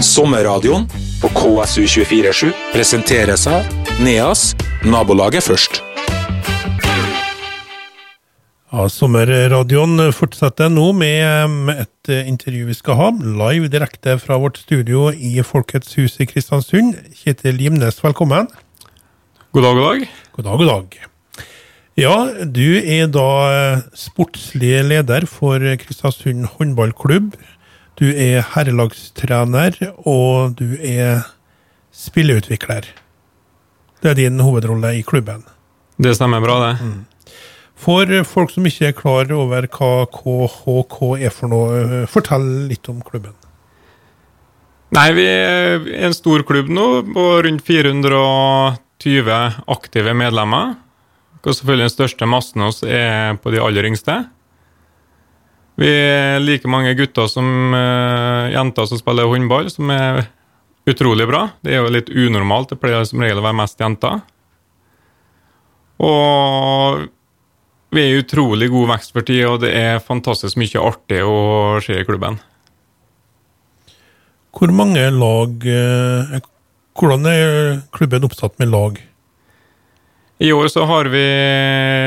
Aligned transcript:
Sommerradioen 0.00 0.86
på 1.20 1.28
KSU247 1.28 2.48
presenteres 2.72 3.42
av 3.50 3.66
NEAS 4.00 4.54
nabolaget 4.88 5.44
først. 5.44 5.82
Ja, 8.70 8.86
Sommerradioen 8.88 10.00
fortsetter 10.16 10.72
nå 10.72 10.86
med 10.96 11.68
et 11.74 12.12
intervju 12.16 12.70
vi 12.70 12.78
skal 12.78 12.96
ha, 12.96 13.10
live 13.42 13.68
direkte 13.68 14.16
fra 14.22 14.40
vårt 14.40 14.62
studio 14.62 15.10
i 15.12 15.44
Folkets 15.44 15.92
hus 16.00 16.16
i 16.16 16.28
Kristiansund. 16.30 16.96
Kjetil 17.20 17.60
Gimnes, 17.60 18.00
velkommen. 18.00 18.48
God 19.52 19.68
dag, 19.68 19.76
god 19.76 19.84
dag. 19.84 20.10
God 20.32 20.48
dag, 20.48 20.58
god 20.64 20.72
dag. 20.72 20.98
Ja, 22.00 22.16
du 22.48 22.66
er 22.80 23.10
da 23.12 23.30
eh, 23.52 23.86
sportslig 23.98 24.78
leder 24.88 25.28
for 25.28 25.60
Kristiansund 25.84 26.54
håndballklubb. 26.56 27.34
Du 28.00 28.08
er 28.08 28.46
herrelagstrener, 28.54 29.76
og 30.08 30.56
du 30.56 30.72
er 30.80 31.26
spilleutvikler. 31.92 32.86
Det 34.00 34.14
er 34.14 34.16
din 34.16 34.40
hovedrolle 34.40 34.94
i 34.96 35.02
klubben. 35.04 35.44
Det 36.00 36.14
stemmer 36.16 36.40
bra, 36.40 36.56
det. 36.64 36.92
For 37.80 38.08
folk 38.28 38.54
som 38.54 38.64
ikke 38.68 38.88
er 38.88 38.96
klar 38.96 39.28
over 39.36 39.68
hva 39.68 39.92
KHK 40.16 40.98
er 41.20 41.32
for 41.32 41.52
noe, 41.52 41.76
eh, 41.84 42.08
fortell 42.08 42.46
litt 42.70 42.88
om 42.88 43.02
klubben. 43.04 43.36
Nei, 44.96 45.12
vi 45.12 45.26
er 45.28 45.84
en 46.00 46.16
stor 46.16 46.42
klubb 46.42 46.72
nå, 46.72 46.86
på 47.12 47.26
rundt 47.44 47.62
420 47.68 49.60
aktive 49.68 50.16
medlemmer. 50.16 50.78
Og 51.44 51.52
selvfølgelig 51.52 51.86
den 51.88 51.94
største 51.94 52.28
massen 52.28 52.64
hos 52.64 52.82
er 52.82 53.36
på 53.40 53.52
de 53.52 53.60
aller 53.60 53.86
yngste. 53.92 54.22
Vi 55.80 55.88
er 55.88 56.42
like 56.42 56.68
mange 56.68 56.92
gutter 56.98 57.28
som 57.30 57.46
uh, 57.72 58.50
jenter 58.52 58.88
som 58.88 59.00
spiller 59.00 59.30
håndball, 59.30 59.70
som 59.72 59.88
er 59.94 60.26
utrolig 60.90 61.24
bra. 61.30 61.46
Det 61.64 61.72
er 61.72 61.80
jo 61.80 61.94
litt 61.94 62.10
unormalt, 62.12 62.74
det 62.74 62.80
pleier 62.82 63.06
som 63.08 63.22
regel 63.22 63.40
å 63.40 63.46
være 63.46 63.58
mest 63.62 63.80
jenter. 63.80 64.20
Og 66.04 67.08
vi 67.90 68.02
er 68.02 68.12
i 68.12 68.20
utrolig 68.20 68.68
god 68.70 68.92
vekst 68.92 69.16
for 69.16 69.26
tida, 69.26 69.54
og 69.54 69.64
det 69.64 69.72
er 69.76 70.04
fantastisk 70.04 70.60
mye 70.60 70.84
artig 70.84 71.24
å 71.26 71.80
se 71.84 71.96
i 71.98 72.06
klubben. 72.06 72.38
Hvor 74.54 74.72
mange 74.74 75.02
lag 75.14 75.66
eh, 75.70 76.40
Hvordan 76.98 77.26
er 77.30 77.52
klubben 77.94 78.26
oppsatt 78.26 78.58
med 78.58 78.72
lag? 78.72 78.96
I 80.40 80.52
år 80.52 80.68
så 80.72 80.86
har 80.88 81.04
vi 81.12 81.20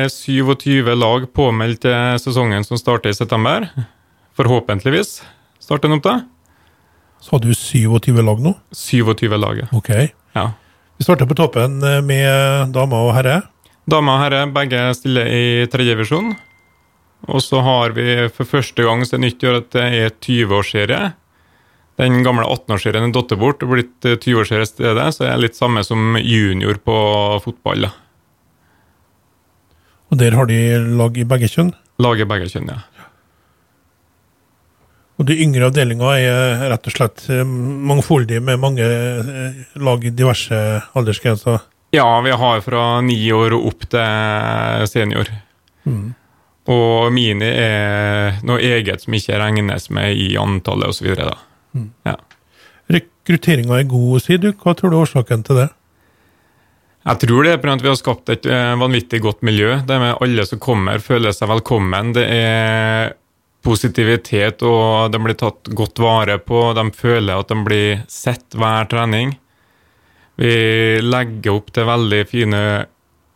27 0.10 0.96
lag 0.98 1.26
påmeldt 1.38 1.84
til 1.86 2.16
sesongen 2.18 2.64
som 2.66 2.80
starter 2.82 3.12
i 3.12 3.14
september. 3.14 3.68
Forhåpentligvis 4.34 5.20
starter 5.62 5.86
den 5.86 6.00
opp 6.00 6.08
da. 6.08 6.16
Så 7.22 7.36
har 7.36 7.44
du 7.44 7.52
27 7.54 8.18
lag 8.26 8.42
nå? 8.42 8.56
27 8.74 9.38
lag, 9.38 9.62
ja. 9.62 9.68
Ok. 9.70 9.92
ja. 10.34 10.48
Vi 10.98 11.06
starter 11.06 11.30
på 11.30 11.38
toppen 11.38 11.78
eh, 11.86 12.02
med 12.02 12.74
damer 12.74 13.06
og 13.06 13.14
herrer. 13.20 13.46
Damer 13.86 14.18
og 14.18 14.24
herrer 14.26 14.50
begge 14.56 14.82
stiller 14.98 15.30
i 15.30 15.68
tredjevisjon. 15.70 16.34
Og 17.30 17.44
så 17.46 17.62
har 17.62 17.94
vi 17.94 18.32
for 18.34 18.50
første 18.50 18.82
gang 18.82 19.06
siden 19.06 19.28
nytt 19.28 19.46
år 19.46 19.60
at 19.62 19.70
det 19.78 19.84
er 20.00 20.16
20-årsserie. 20.18 21.12
Den 22.02 22.24
gamle 22.26 22.50
18-årsserien 22.50 23.12
er 23.12 23.14
datt 23.14 23.38
bort 23.38 23.62
og 23.62 23.76
blitt 23.76 24.10
20-årsserie 24.10 24.66
i 24.66 24.72
stedet, 24.72 25.06
så 25.14 25.28
det 25.28 25.36
er 25.36 25.44
litt 25.46 25.60
samme 25.60 25.86
som 25.86 26.18
junior 26.18 26.82
på 26.82 26.98
fotball. 27.46 27.86
da. 27.86 28.00
Og 30.14 30.20
der 30.22 30.36
har 30.38 30.46
de 30.46 30.58
lag 30.94 31.16
i 31.18 31.26
begge 31.26 31.48
kjønn. 31.50 31.72
Lag 32.04 32.20
i 32.22 32.26
begge 32.30 32.46
kjønn, 32.52 32.70
ja. 32.70 32.84
Og 35.18 35.26
de 35.30 35.38
yngre 35.42 35.70
avdelinga 35.70 36.12
er 36.18 36.64
rett 36.72 36.90
og 36.90 36.94
slett 36.94 37.24
mangfoldig 37.30 37.90
mangfoldige 37.90 38.42
med 38.46 38.62
mange 38.62 38.86
eh, 38.86 39.60
lag 39.82 40.06
i 40.06 40.12
diverse 40.14 40.60
aldersgrenser. 40.98 41.62
Ja, 41.94 42.08
vi 42.26 42.34
har 42.34 42.62
fra 42.66 42.84
ni 43.06 43.18
år 43.34 43.54
og 43.58 43.68
opp 43.70 43.86
til 43.94 44.88
senior. 44.90 45.30
Og 46.74 47.12
mini 47.14 47.50
er 47.50 48.40
noe 48.46 48.62
eget 48.62 49.06
som 49.06 49.18
ikke 49.18 49.38
regnes 49.42 49.90
med 49.94 50.18
i 50.18 50.34
antallet 50.42 50.94
osv. 50.94 51.14
Ja. 51.14 52.18
Rekrutteringa 52.94 53.78
er 53.82 53.90
god, 53.90 54.22
sier 54.26 54.42
du. 54.42 54.50
Hva 54.54 54.74
tror 54.78 54.94
du 54.94 54.98
er 54.98 55.06
årsaken 55.06 55.46
til 55.46 55.62
det? 55.62 55.70
Jeg 57.04 57.20
tror 57.20 57.44
det 57.44 57.52
er 57.52 57.60
fordi 57.60 57.84
vi 57.84 57.92
har 57.92 58.00
skapt 58.00 58.32
et 58.32 58.46
eh, 58.48 58.74
vanvittig 58.80 59.20
godt 59.24 59.42
miljø. 59.44 59.76
Det 59.84 60.00
med 60.00 60.16
alle 60.24 60.46
som 60.48 60.62
kommer, 60.64 61.04
føler 61.04 61.36
seg 61.36 61.52
velkommen. 61.52 62.14
Det 62.16 62.24
er 62.32 63.12
positivitet, 63.64 64.64
og 64.64 65.12
de 65.12 65.20
blir 65.24 65.38
tatt 65.40 65.72
godt 65.76 66.00
vare 66.04 66.38
på. 66.40 66.70
De 66.76 66.86
føler 66.96 67.36
at 67.36 67.52
de 67.52 67.60
blir 67.68 68.04
sett 68.12 68.56
hver 68.56 68.88
trening. 68.92 69.36
Vi 70.40 70.56
legger 71.04 71.58
opp 71.58 71.70
til 71.76 71.88
veldig 71.88 72.24
fine 72.32 72.64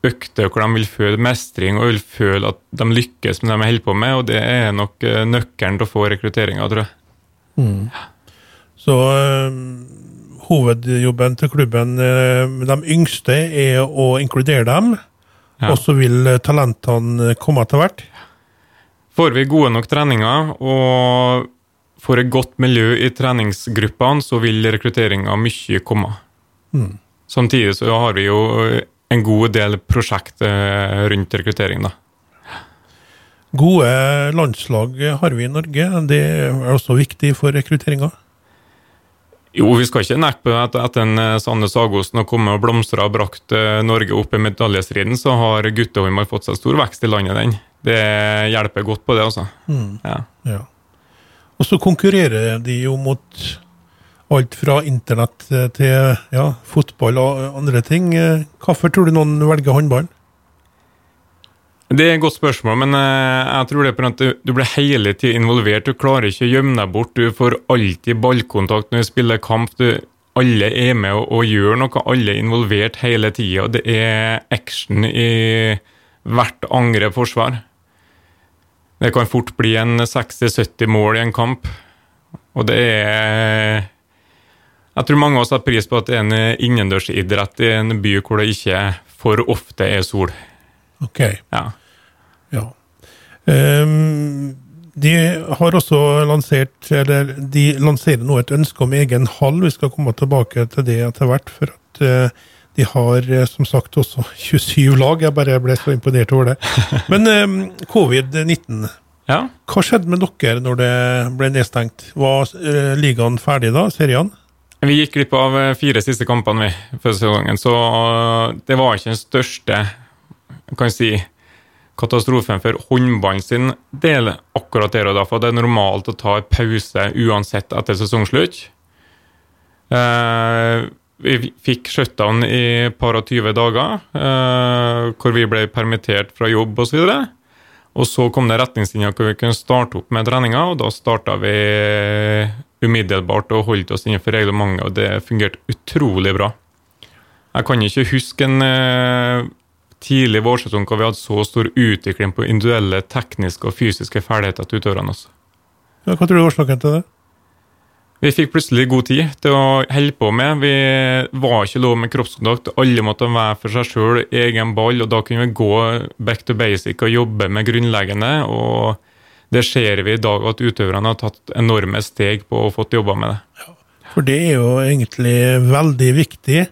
økter 0.07 0.47
hvor 0.47 0.63
de 0.63 0.69
vil 0.77 0.87
føle 0.87 1.21
mestring 1.21 1.79
og 1.79 1.89
vil 1.89 1.99
føle 1.99 2.51
at 2.53 2.59
de 2.79 2.87
lykkes 2.87 3.41
med 3.41 3.51
det 3.51 3.57
de 3.57 3.67
holder 3.67 3.85
på 3.85 3.95
med, 3.97 4.15
og 4.15 4.27
det 4.29 4.39
er 4.41 4.75
nok 4.75 5.03
eh, 5.03 5.23
nøkkelen 5.27 5.79
til 5.79 5.87
å 5.87 5.91
få 5.91 6.05
rekrutteringa, 6.13 6.67
tror 6.71 6.83
jeg. 6.85 6.93
Så 8.77 8.95
øh, 8.95 9.57
hovedjobben 10.47 11.35
til 11.39 11.49
klubben 11.53 11.95
med 11.97 12.67
de 12.69 12.77
yngste 12.95 13.35
er 13.35 13.81
å 13.83 14.15
inkludere 14.21 14.65
dem, 14.67 14.97
Ja. 15.59 15.71
og 15.71 15.79
så 15.81 15.95
vil 15.97 16.37
talentene 16.45 17.33
komme 17.41 17.63
etter 17.65 17.79
hvert. 17.81 18.03
Får 19.17 19.31
vi 19.33 19.45
gode 19.49 19.71
nok 19.73 19.87
treninger 19.89 20.51
og 20.61 21.47
får 21.99 22.19
et 22.21 22.29
godt 22.29 22.51
miljø 22.61 22.91
i 23.01 23.09
treningsgruppene, 23.09 24.21
så 24.21 24.37
vil 24.39 24.61
rekrutteringa 24.71 25.33
mye 25.41 25.79
komme. 25.81 26.11
Samtidig 27.27 27.73
så 27.79 27.89
har 27.99 28.13
vi 28.13 28.27
jo 28.27 28.37
en 29.09 29.23
god 29.23 29.55
del 29.55 29.79
prosjekt 29.79 30.41
eh, 30.45 31.07
rundt 31.09 31.33
rekruttering, 31.33 31.81
da. 31.87 31.91
Gode 33.57 33.89
landslag 34.35 34.99
har 35.21 35.33
vi 35.33 35.45
i 35.47 35.51
Norge. 35.51 35.87
Det 36.07 36.19
er 36.21 36.73
også 36.75 36.97
viktig 36.99 37.33
for 37.39 37.55
rekrutteringa. 37.55 38.11
Jo, 39.57 39.71
vi 39.73 39.87
skal 39.89 40.03
ikke 40.03 40.19
nekte 40.21 40.45
på 40.45 40.53
at 40.53 40.75
etter 40.77 41.03
en 41.03 41.21
eh, 41.21 41.35
Sanne 41.41 41.69
Sagosen 41.71 42.21
har 42.21 42.27
kommet 42.29 42.57
og 42.57 42.63
blomstra 42.63 43.07
og 43.07 43.15
brakt 43.15 43.55
eh, 43.57 43.79
Norge 43.85 44.13
opp 44.13 44.35
i 44.37 44.41
medaljestriden, 44.43 45.17
så 45.17 45.33
har 45.39 45.69
guttehåndball 45.73 46.27
fått 46.29 46.49
seg 46.49 46.59
stor 46.59 46.77
vekst 46.77 47.05
i 47.07 47.09
landet, 47.09 47.37
den. 47.39 47.55
Det 47.87 48.01
hjelper 48.53 48.85
godt 48.85 49.05
på 49.07 49.15
det, 49.17 49.25
altså. 49.25 49.47
Ja. 50.03 50.19
Ja. 50.45 50.59
Og 51.57 51.65
så 51.65 51.79
konkurrerer 51.81 52.59
de 52.61 52.75
jo 52.83 52.93
mot 53.01 53.47
alt 54.33 54.57
fra 54.59 54.81
internett 54.85 55.47
eh, 55.49 55.69
til 55.73 56.13
ja, 56.35 56.51
fotball 56.67 57.17
og 57.21 57.57
andre 57.57 57.81
ting. 57.85 58.11
Hvorfor 58.61 58.93
tror 58.93 59.09
du 59.09 59.15
noen 59.17 59.39
velger 59.41 59.73
håndball? 59.73 60.05
Det 61.87 62.03
er 62.03 62.17
et 62.17 62.19
godt 62.19 62.35
spørsmål, 62.35 62.81
men 62.81 62.95
eh, 62.99 63.47
jeg 63.47 63.67
tror 63.69 63.85
det 63.85 63.91
er 63.93 63.95
på 63.95 64.07
at 64.09 64.21
du, 64.43 64.51
blir 64.51 64.67
hele 64.73 65.13
tiden 65.15 65.45
involvert. 65.45 65.85
Du 65.87 65.95
klarer 65.95 66.27
ikke 66.27 66.43
å 66.43 66.49
gjemme 66.51 66.75
deg 66.75 66.91
bort. 66.91 67.13
Du 67.15 67.31
får 67.31 67.61
alltid 67.71 68.19
ballkontakt 68.19 68.91
når 68.91 69.05
du 69.05 69.07
spiller 69.07 69.39
kamp. 69.39 69.71
Du, 69.79 69.93
alle 70.35 70.67
er 70.67 70.97
med 70.99 71.15
og, 71.15 71.29
og 71.31 71.47
gjør 71.47 71.79
noe. 71.79 72.03
Alle 72.03 72.33
er 72.33 72.41
involvert 72.41 72.99
hele 73.05 73.31
tida. 73.31 73.69
Det 73.71 73.85
er 73.87 74.43
action 74.51 75.07
i 75.07 75.77
hvert 76.27 76.67
angrep-forsvar. 76.67 77.61
Det 78.99 79.13
kan 79.15 79.31
fort 79.31 79.53
bli 79.55 79.77
en 79.79 80.03
60-70 80.03 80.91
mål 80.91 81.21
i 81.21 81.23
en 81.23 81.33
kamp. 81.39 81.71
Og 82.57 82.67
det 82.67 82.81
er 82.83 83.87
Jeg 84.97 85.07
tror 85.07 85.23
mange 85.23 85.39
av 85.39 85.45
oss 85.45 85.55
har 85.55 85.63
pris 85.63 85.87
på 85.87 86.01
at 86.01 86.11
det 86.11 86.19
er 86.19 86.25
en 86.25 86.61
innendørsidrett 86.67 87.63
i 87.63 87.73
en 87.77 87.99
by 88.03 88.17
hvor 88.19 88.41
det 88.41 88.51
ikke 88.51 88.83
for 89.07 89.39
ofte 89.47 89.87
er 89.87 90.03
sol. 90.03 90.33
Ok, 91.03 91.19
Ja. 91.53 91.63
ja. 92.51 92.65
Um, 93.47 94.55
de 94.97 95.13
har 95.59 95.75
også 95.77 96.25
lansert, 96.25 96.89
eller 96.89 97.35
de 97.37 97.67
lanserer 97.77 98.23
nå 98.25 98.39
et 98.41 98.51
ønske 98.51 98.81
om 98.83 98.95
egen 98.97 99.27
hall. 99.37 99.59
Vi 99.61 99.69
skal 99.75 99.91
komme 99.93 100.13
tilbake 100.17 100.65
til 100.73 100.87
det 100.87 100.97
etter 101.05 101.29
hvert. 101.29 101.51
For 101.53 101.69
at 101.69 102.01
uh, 102.01 102.47
de 102.77 102.85
har 102.85 103.25
eh, 103.31 103.45
som 103.49 103.65
sagt 103.65 103.97
også 103.97 104.25
27 104.37 104.97
lag. 104.97 105.21
Jeg 105.21 105.35
bare 105.37 105.59
ble 105.63 105.77
så 105.79 105.93
imponert 105.93 106.33
over 106.35 106.53
det. 106.53 106.57
Men 107.13 107.29
ehm, 107.31 107.59
covid-19, 107.93 108.87
ja. 109.29 109.43
hva 109.69 109.85
skjedde 109.85 110.11
med 110.11 110.25
dere 110.25 110.61
når 110.63 110.81
det 110.81 110.91
ble 111.39 111.51
nedstengt? 111.55 112.11
Var 112.17 112.53
eh, 112.61 112.91
ligaen 112.99 113.39
ferdig 113.41 113.73
da, 113.75 113.87
Serien? 113.93 114.33
Vi 114.85 114.99
gikk 114.99 115.15
glipp 115.15 115.31
av 115.33 115.55
fire 115.79 116.03
siste 116.05 116.25
kampene 116.29 116.67
vi, 116.67 116.97
før 117.01 117.15
sesongen, 117.17 117.57
så 117.57 117.71
det 118.69 118.75
var 118.77 118.93
ikke 118.93 119.09
den 119.09 119.17
største 119.17 119.79
kan 120.75 120.91
si, 120.91 121.13
katastrofen 121.97 122.61
for 122.61 122.77
håndballen 122.89 123.41
sin 123.41 123.71
del 123.89 124.33
akkurat 124.57 124.93
der 124.93 125.09
og 125.09 125.17
da. 125.17 125.25
For 125.27 125.41
det 125.41 125.51
er 125.51 125.59
normalt 125.61 126.09
å 126.11 126.17
ta 126.17 126.37
en 126.39 126.49
pause 126.51 127.09
uansett 127.15 127.73
etter 127.73 127.97
sesongslutt. 127.97 128.67
Eh, 129.87 130.87
vi 131.17 131.49
fikk 131.63 131.89
shutdown 131.89 132.43
i 132.45 132.89
et 132.89 132.97
par 132.99 133.17
og 133.17 133.25
tyve 133.29 133.55
dager, 133.57 134.03
eh, 134.13 135.07
hvor 135.17 135.33
vi 135.33 135.47
ble 135.49 135.65
permittert 135.73 136.35
fra 136.37 136.49
jobb 136.51 136.77
osv. 136.83 136.99
Og, 137.01 137.25
og 137.97 138.05
så 138.05 138.27
kom 138.29 138.51
det 138.51 138.59
retningslinjer 138.61 139.15
hvor 139.17 139.31
vi 139.31 139.39
kunne 139.39 139.57
starte 139.57 140.01
opp 140.01 140.13
med 140.13 140.27
treninga, 140.27 140.67
og 140.71 140.79
da 140.83 140.91
starta 140.93 141.39
vi 141.41 141.55
umiddelbart 142.85 143.51
og 143.57 143.71
holdt 143.71 143.95
oss 143.95 144.05
innenfor 144.05 144.35
reglementet, 144.37 144.85
og 144.85 144.93
det 144.99 145.23
fungerte 145.25 145.63
utrolig 145.71 146.35
bra. 146.37 146.51
Jeg 147.57 147.65
kan 147.65 147.81
ikke 147.81 148.09
huske 148.11 148.45
en 148.45 148.61
eh, 148.61 149.47
tidlig 150.03 150.43
vårsesong 150.45 150.85
hvor 150.87 150.99
vi 150.99 151.07
hadde 151.07 151.19
så 151.19 151.43
stor 151.47 151.69
utvikling 151.73 152.33
på 152.35 152.45
individuelle 152.45 153.01
tekniske 153.09 153.69
og 153.69 153.75
fysiske 153.77 154.21
ferdigheter 154.21 154.67
til 154.67 154.81
utøverne. 154.81 155.13
også. 155.13 155.29
Ja, 156.07 156.15
hva 156.15 156.25
tror 156.25 156.37
du 156.37 156.41
er 156.41 156.49
årsaken 156.49 156.81
til 156.83 156.97
det? 156.97 157.03
Vi 158.17 158.31
fikk 158.33 158.53
plutselig 158.55 158.87
god 158.89 159.05
tid 159.11 159.33
til 159.43 159.53
å 159.53 159.65
holde 159.93 160.13
på 160.17 160.31
med. 160.33 160.63
Vi 160.63 160.71
var 161.37 161.67
ikke 161.67 161.81
lov 161.83 161.99
med 162.01 162.09
kroppskontakt. 162.13 162.71
Alle 162.81 163.03
måtte 163.05 163.29
være 163.29 163.59
for 163.61 163.73
seg 163.75 163.91
sjøl, 163.91 164.23
egen 164.33 164.73
ball, 164.77 165.03
og 165.05 165.11
da 165.11 165.19
kunne 165.25 165.45
vi 165.45 165.57
gå 165.59 165.73
back 166.17 166.41
to 166.47 166.55
basic 166.57 167.03
og 167.05 167.13
jobbe 167.13 167.49
med 167.53 167.67
grunnleggende. 167.69 168.31
og 168.49 168.97
det 169.49 169.63
ser 169.63 170.01
vi 170.03 170.17
i 170.17 170.19
dag 170.19 170.43
at 170.49 170.59
utøverne 170.59 171.13
har 171.13 171.19
tatt 171.21 171.53
enorme 171.55 172.01
steg 172.03 172.43
på 172.49 172.65
å 172.65 172.73
fått 172.73 172.97
jobba 172.97 173.15
med 173.15 173.29
det. 173.31 173.67
For 174.11 174.25
det 174.27 174.37
er 174.49 174.57
jo 174.57 174.73
egentlig 174.81 175.37
veldig 175.69 176.09
viktig. 176.17 176.65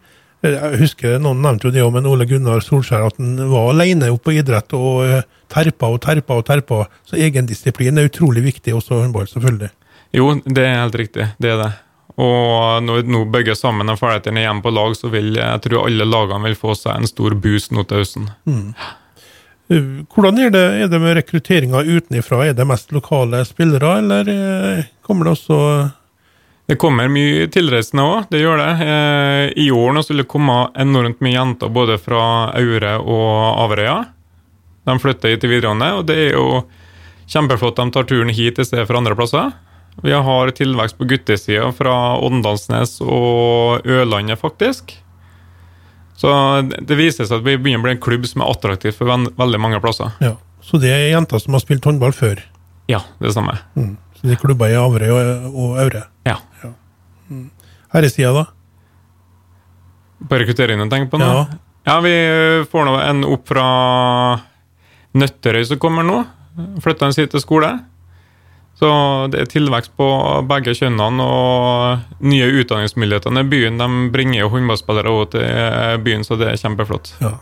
Jeg 0.46 0.80
husker 0.82 1.18
Noen 1.22 1.42
nevnte 1.44 1.70
jo 1.70 1.74
det 1.74 1.84
om 1.86 1.96
en 1.98 2.10
Ole 2.10 2.28
Gunnar 2.30 2.62
Solskjær, 2.64 3.08
at 3.10 3.18
han 3.22 3.40
var 3.52 3.72
alene 3.72 4.12
oppe 4.14 4.30
på 4.30 4.36
idrett 4.40 4.76
og 4.78 5.06
eh, 5.06 5.24
terpa 5.52 5.90
og 5.94 6.02
terpa 6.06 6.38
og 6.40 6.46
terpa. 6.48 6.84
Så 7.08 7.18
egendisiplin 7.22 7.98
er 7.98 8.10
utrolig 8.10 8.46
viktig, 8.46 8.76
også 8.76 9.02
håndball, 9.02 9.28
selvfølgelig. 9.32 9.72
Jo, 10.16 10.30
det 10.46 10.64
er 10.64 10.78
helt 10.84 11.00
riktig. 11.02 11.32
Det 11.42 11.52
er 11.54 11.64
det. 11.64 11.72
Og 12.16 12.84
når 12.86 13.10
nå 13.12 13.26
bygger 13.32 13.58
sammen 13.60 13.92
og 13.92 14.00
ferdighetene 14.00 14.46
igjen 14.46 14.62
på 14.64 14.72
lag, 14.72 14.94
så 14.96 15.10
vil 15.12 15.34
jeg 15.36 15.64
tror 15.66 15.90
alle 15.90 16.08
lagene 16.08 16.48
vil 16.48 16.60
få 16.60 16.76
seg 16.80 17.02
en 17.02 17.10
stor 17.10 17.36
boost 17.44 17.74
nå 17.76 17.84
til 17.90 18.04
høsten. 18.04 18.30
Mm. 18.48 18.70
Hvordan 20.14 20.40
er 20.46 20.54
det, 20.54 20.64
er 20.86 20.90
det 20.92 21.02
med 21.02 21.18
rekrutteringa 21.18 21.82
utenfra? 21.84 22.44
Er 22.46 22.56
det 22.56 22.68
mest 22.70 22.94
lokale 22.96 23.42
spillere, 23.50 23.98
eller 24.00 24.30
eh, 24.32 24.86
kommer 25.04 25.28
det 25.28 25.36
også 25.36 25.60
Det 26.66 26.80
kommer 26.82 27.12
mye 27.14 27.46
tilreisende 27.54 28.02
òg, 28.02 28.24
det 28.34 28.40
gjør 28.42 28.58
det. 28.58 28.70
Eh, 28.82 29.44
I 29.66 29.68
år 29.70 29.94
nå 29.94 30.02
vil 30.08 30.24
det 30.24 30.30
komme 30.32 30.56
enormt 30.82 31.20
mye 31.22 31.36
jenter 31.36 31.70
både 31.70 32.00
fra 32.02 32.24
Aure 32.58 32.96
og 33.04 33.62
Averøya. 33.68 34.00
De 34.86 34.96
flytter 35.02 35.34
hit 35.34 35.44
til 35.44 35.54
videregående, 35.54 35.92
og 36.00 36.08
det 36.10 36.18
er 36.24 36.34
jo 36.34 36.64
kjempeflott 37.30 37.78
de 37.78 37.86
tar 37.94 38.08
turen 38.10 38.34
hit 38.34 38.58
i 38.62 38.66
stedet 38.66 38.86
for 38.90 38.98
andre 38.98 39.18
plasser. 39.18 39.54
Vi 40.04 40.12
har 40.12 40.52
tilvekst 40.58 40.98
på 40.98 41.08
guttesida 41.10 41.70
fra 41.74 41.94
Åndalsnes 42.26 42.98
og 43.02 43.86
Ørlandet, 43.86 44.42
faktisk. 44.42 44.98
Så 46.18 46.32
det 46.66 46.98
viser 46.98 47.28
seg 47.28 47.42
at 47.42 47.46
vi 47.46 47.58
begynner 47.60 47.84
å 47.84 47.88
bli 47.88 47.96
en 47.96 48.04
klubb 48.04 48.26
som 48.28 48.42
er 48.44 48.52
attraktiv 48.52 48.98
for 48.98 49.10
veldig 49.12 49.62
mange 49.62 49.80
plasser. 49.84 50.14
Ja, 50.24 50.36
Så 50.66 50.80
det 50.82 50.90
er 50.90 51.12
jenter 51.12 51.38
som 51.38 51.54
har 51.54 51.62
spilt 51.62 51.86
håndball 51.86 52.16
før? 52.16 52.42
Ja, 52.90 53.04
det 53.22 53.36
stemmer. 53.36 53.62
Mm. 53.78 53.98
Så 54.18 54.32
er 54.34 54.40
klubber 54.42 54.72
i 54.72 54.78
Averøy 54.80 55.12
og 55.52 55.78
Aure? 55.78 56.06
Ja. 56.26 56.38
ja. 56.64 56.72
Mm. 57.30 57.50
Herresida, 57.94 58.34
da? 58.34 58.46
På 60.30 60.40
rekrutteringen 60.42 60.90
tenker 60.90 61.12
på 61.12 61.22
nå? 61.22 61.26
Ja. 61.26 61.46
ja, 61.90 61.98
vi 62.02 62.16
får 62.72 62.86
nå 62.88 62.96
en 63.02 63.26
opp 63.30 63.48
fra 63.50 63.66
Nøtterøy 65.16 65.66
som 65.70 65.80
kommer 65.80 66.08
nå. 66.08 66.22
Flytta 66.84 67.10
en 67.10 67.16
side 67.16 67.32
til 67.34 67.44
skole. 67.44 67.72
Så 68.76 68.88
det 69.32 69.40
er 69.40 69.52
tilvekst 69.52 69.94
på 69.96 70.08
begge 70.50 70.74
kjønnene, 70.76 71.24
og 71.24 72.24
nye 72.28 72.50
utdanningsmuligheter 72.60 73.38
i 73.40 73.44
byen 73.48 73.80
de 73.80 73.88
bringer 74.12 74.42
jo 74.42 74.50
håndballspillere 74.52 75.14
til 75.32 76.02
byen, 76.04 76.26
så 76.28 76.36
det 76.40 76.50
er 76.52 76.60
kjempeflott. 76.60 77.14
Ja. 77.24 77.38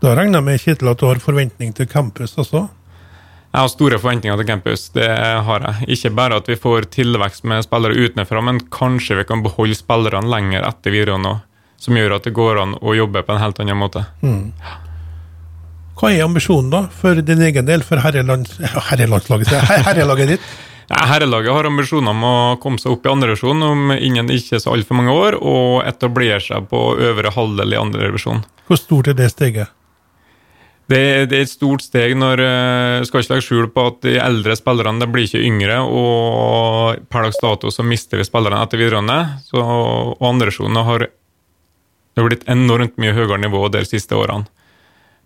Da 0.00 0.14
regner 0.14 0.38
jeg 0.38 0.46
med 0.46 0.62
Kjetil, 0.62 0.90
at 0.92 1.00
du 1.00 1.08
har 1.08 1.18
forventning 1.20 1.74
til 1.76 1.88
campus 1.90 2.36
også? 2.38 2.68
Jeg 3.48 3.64
har 3.64 3.70
store 3.72 3.98
forventninger 3.98 4.36
til 4.36 4.46
campus. 4.46 4.88
det 4.92 5.08
har 5.44 5.64
jeg. 5.64 5.88
Ikke 5.96 6.10
bare 6.14 6.36
at 6.36 6.48
vi 6.48 6.56
får 6.56 6.90
tilvekst 6.92 7.46
med 7.48 7.64
spillere 7.64 7.96
utenfra, 7.96 8.42
men 8.44 8.60
kanskje 8.60 9.16
vi 9.22 9.24
kan 9.24 9.42
beholde 9.42 9.74
spillerne 9.78 10.28
lenger 10.28 10.66
etter 10.68 10.92
videregående, 10.92 11.38
som 11.80 11.96
gjør 11.96 12.18
at 12.18 12.28
det 12.28 12.34
går 12.36 12.60
an 12.60 12.76
å 12.76 12.94
jobbe 12.94 13.24
på 13.24 13.32
en 13.34 13.40
helt 13.40 13.60
annen 13.64 13.80
måte. 13.80 14.04
Mm. 14.20 14.52
Hva 15.98 16.12
er 16.12 16.26
ambisjonen 16.28 16.70
da, 16.70 16.82
for 16.94 17.18
din 17.24 17.40
egen 17.42 17.66
del, 17.66 17.82
for 17.82 17.98
herrelands, 18.04 18.58
herrelandslaget, 18.92 19.54
herrelaget 19.86 20.36
ditt? 20.36 20.50
Herrelaget 20.88 21.52
har 21.52 21.66
ambisjoner 21.68 22.14
om 22.14 22.22
å 22.24 22.36
komme 22.62 22.80
seg 22.80 22.94
opp 22.94 23.04
i 23.04 23.10
andre 23.10 23.34
divisjon 23.34 23.64
om 23.66 23.90
innen 23.92 24.30
ikke 24.32 24.56
så 24.56 24.72
altfor 24.72 24.96
mange 24.96 25.12
år, 25.12 25.36
og 25.36 25.82
etablere 25.88 26.40
seg 26.40 26.68
på 26.70 26.80
øvre 26.96 27.32
halvdel 27.34 27.74
i 27.74 27.80
andre 27.80 28.06
divisjon. 28.08 28.40
Hvor 28.68 28.80
stort 28.80 29.10
er 29.12 29.18
det 29.18 29.28
steget? 29.34 29.68
Det, 30.88 31.28
det, 31.28 31.36
er 31.36 31.44
et 31.44 31.52
stort 31.52 31.84
steg 31.84 32.14
når 32.16 32.40
eh, 32.40 33.02
skal 33.04 33.20
ikke 33.20 33.34
legge 33.34 33.44
skjul 33.44 33.66
på 33.74 33.82
at 33.90 33.98
de 34.06 34.14
eldre 34.24 34.56
spillerne 34.56 35.02
de 35.02 35.08
blir 35.12 35.28
ikke 35.28 35.42
yngre, 35.44 35.82
og 35.84 37.02
per 37.12 37.26
dags 37.26 37.40
dato 37.42 37.72
så 37.74 37.84
mister 37.84 38.20
vi 38.20 38.24
spillerne 38.24 38.62
etter 38.64 38.80
videregående. 38.80 39.18
Så, 39.50 39.60
og 39.60 40.24
andresjonene 40.30 40.86
har 40.88 41.08
det 41.08 42.24
har 42.24 42.32
blitt 42.32 42.48
enormt 42.50 42.96
mye 42.98 43.12
høyere 43.14 43.36
nivå 43.38 43.60
de 43.70 43.84
siste 43.86 44.16
årene. 44.18 44.48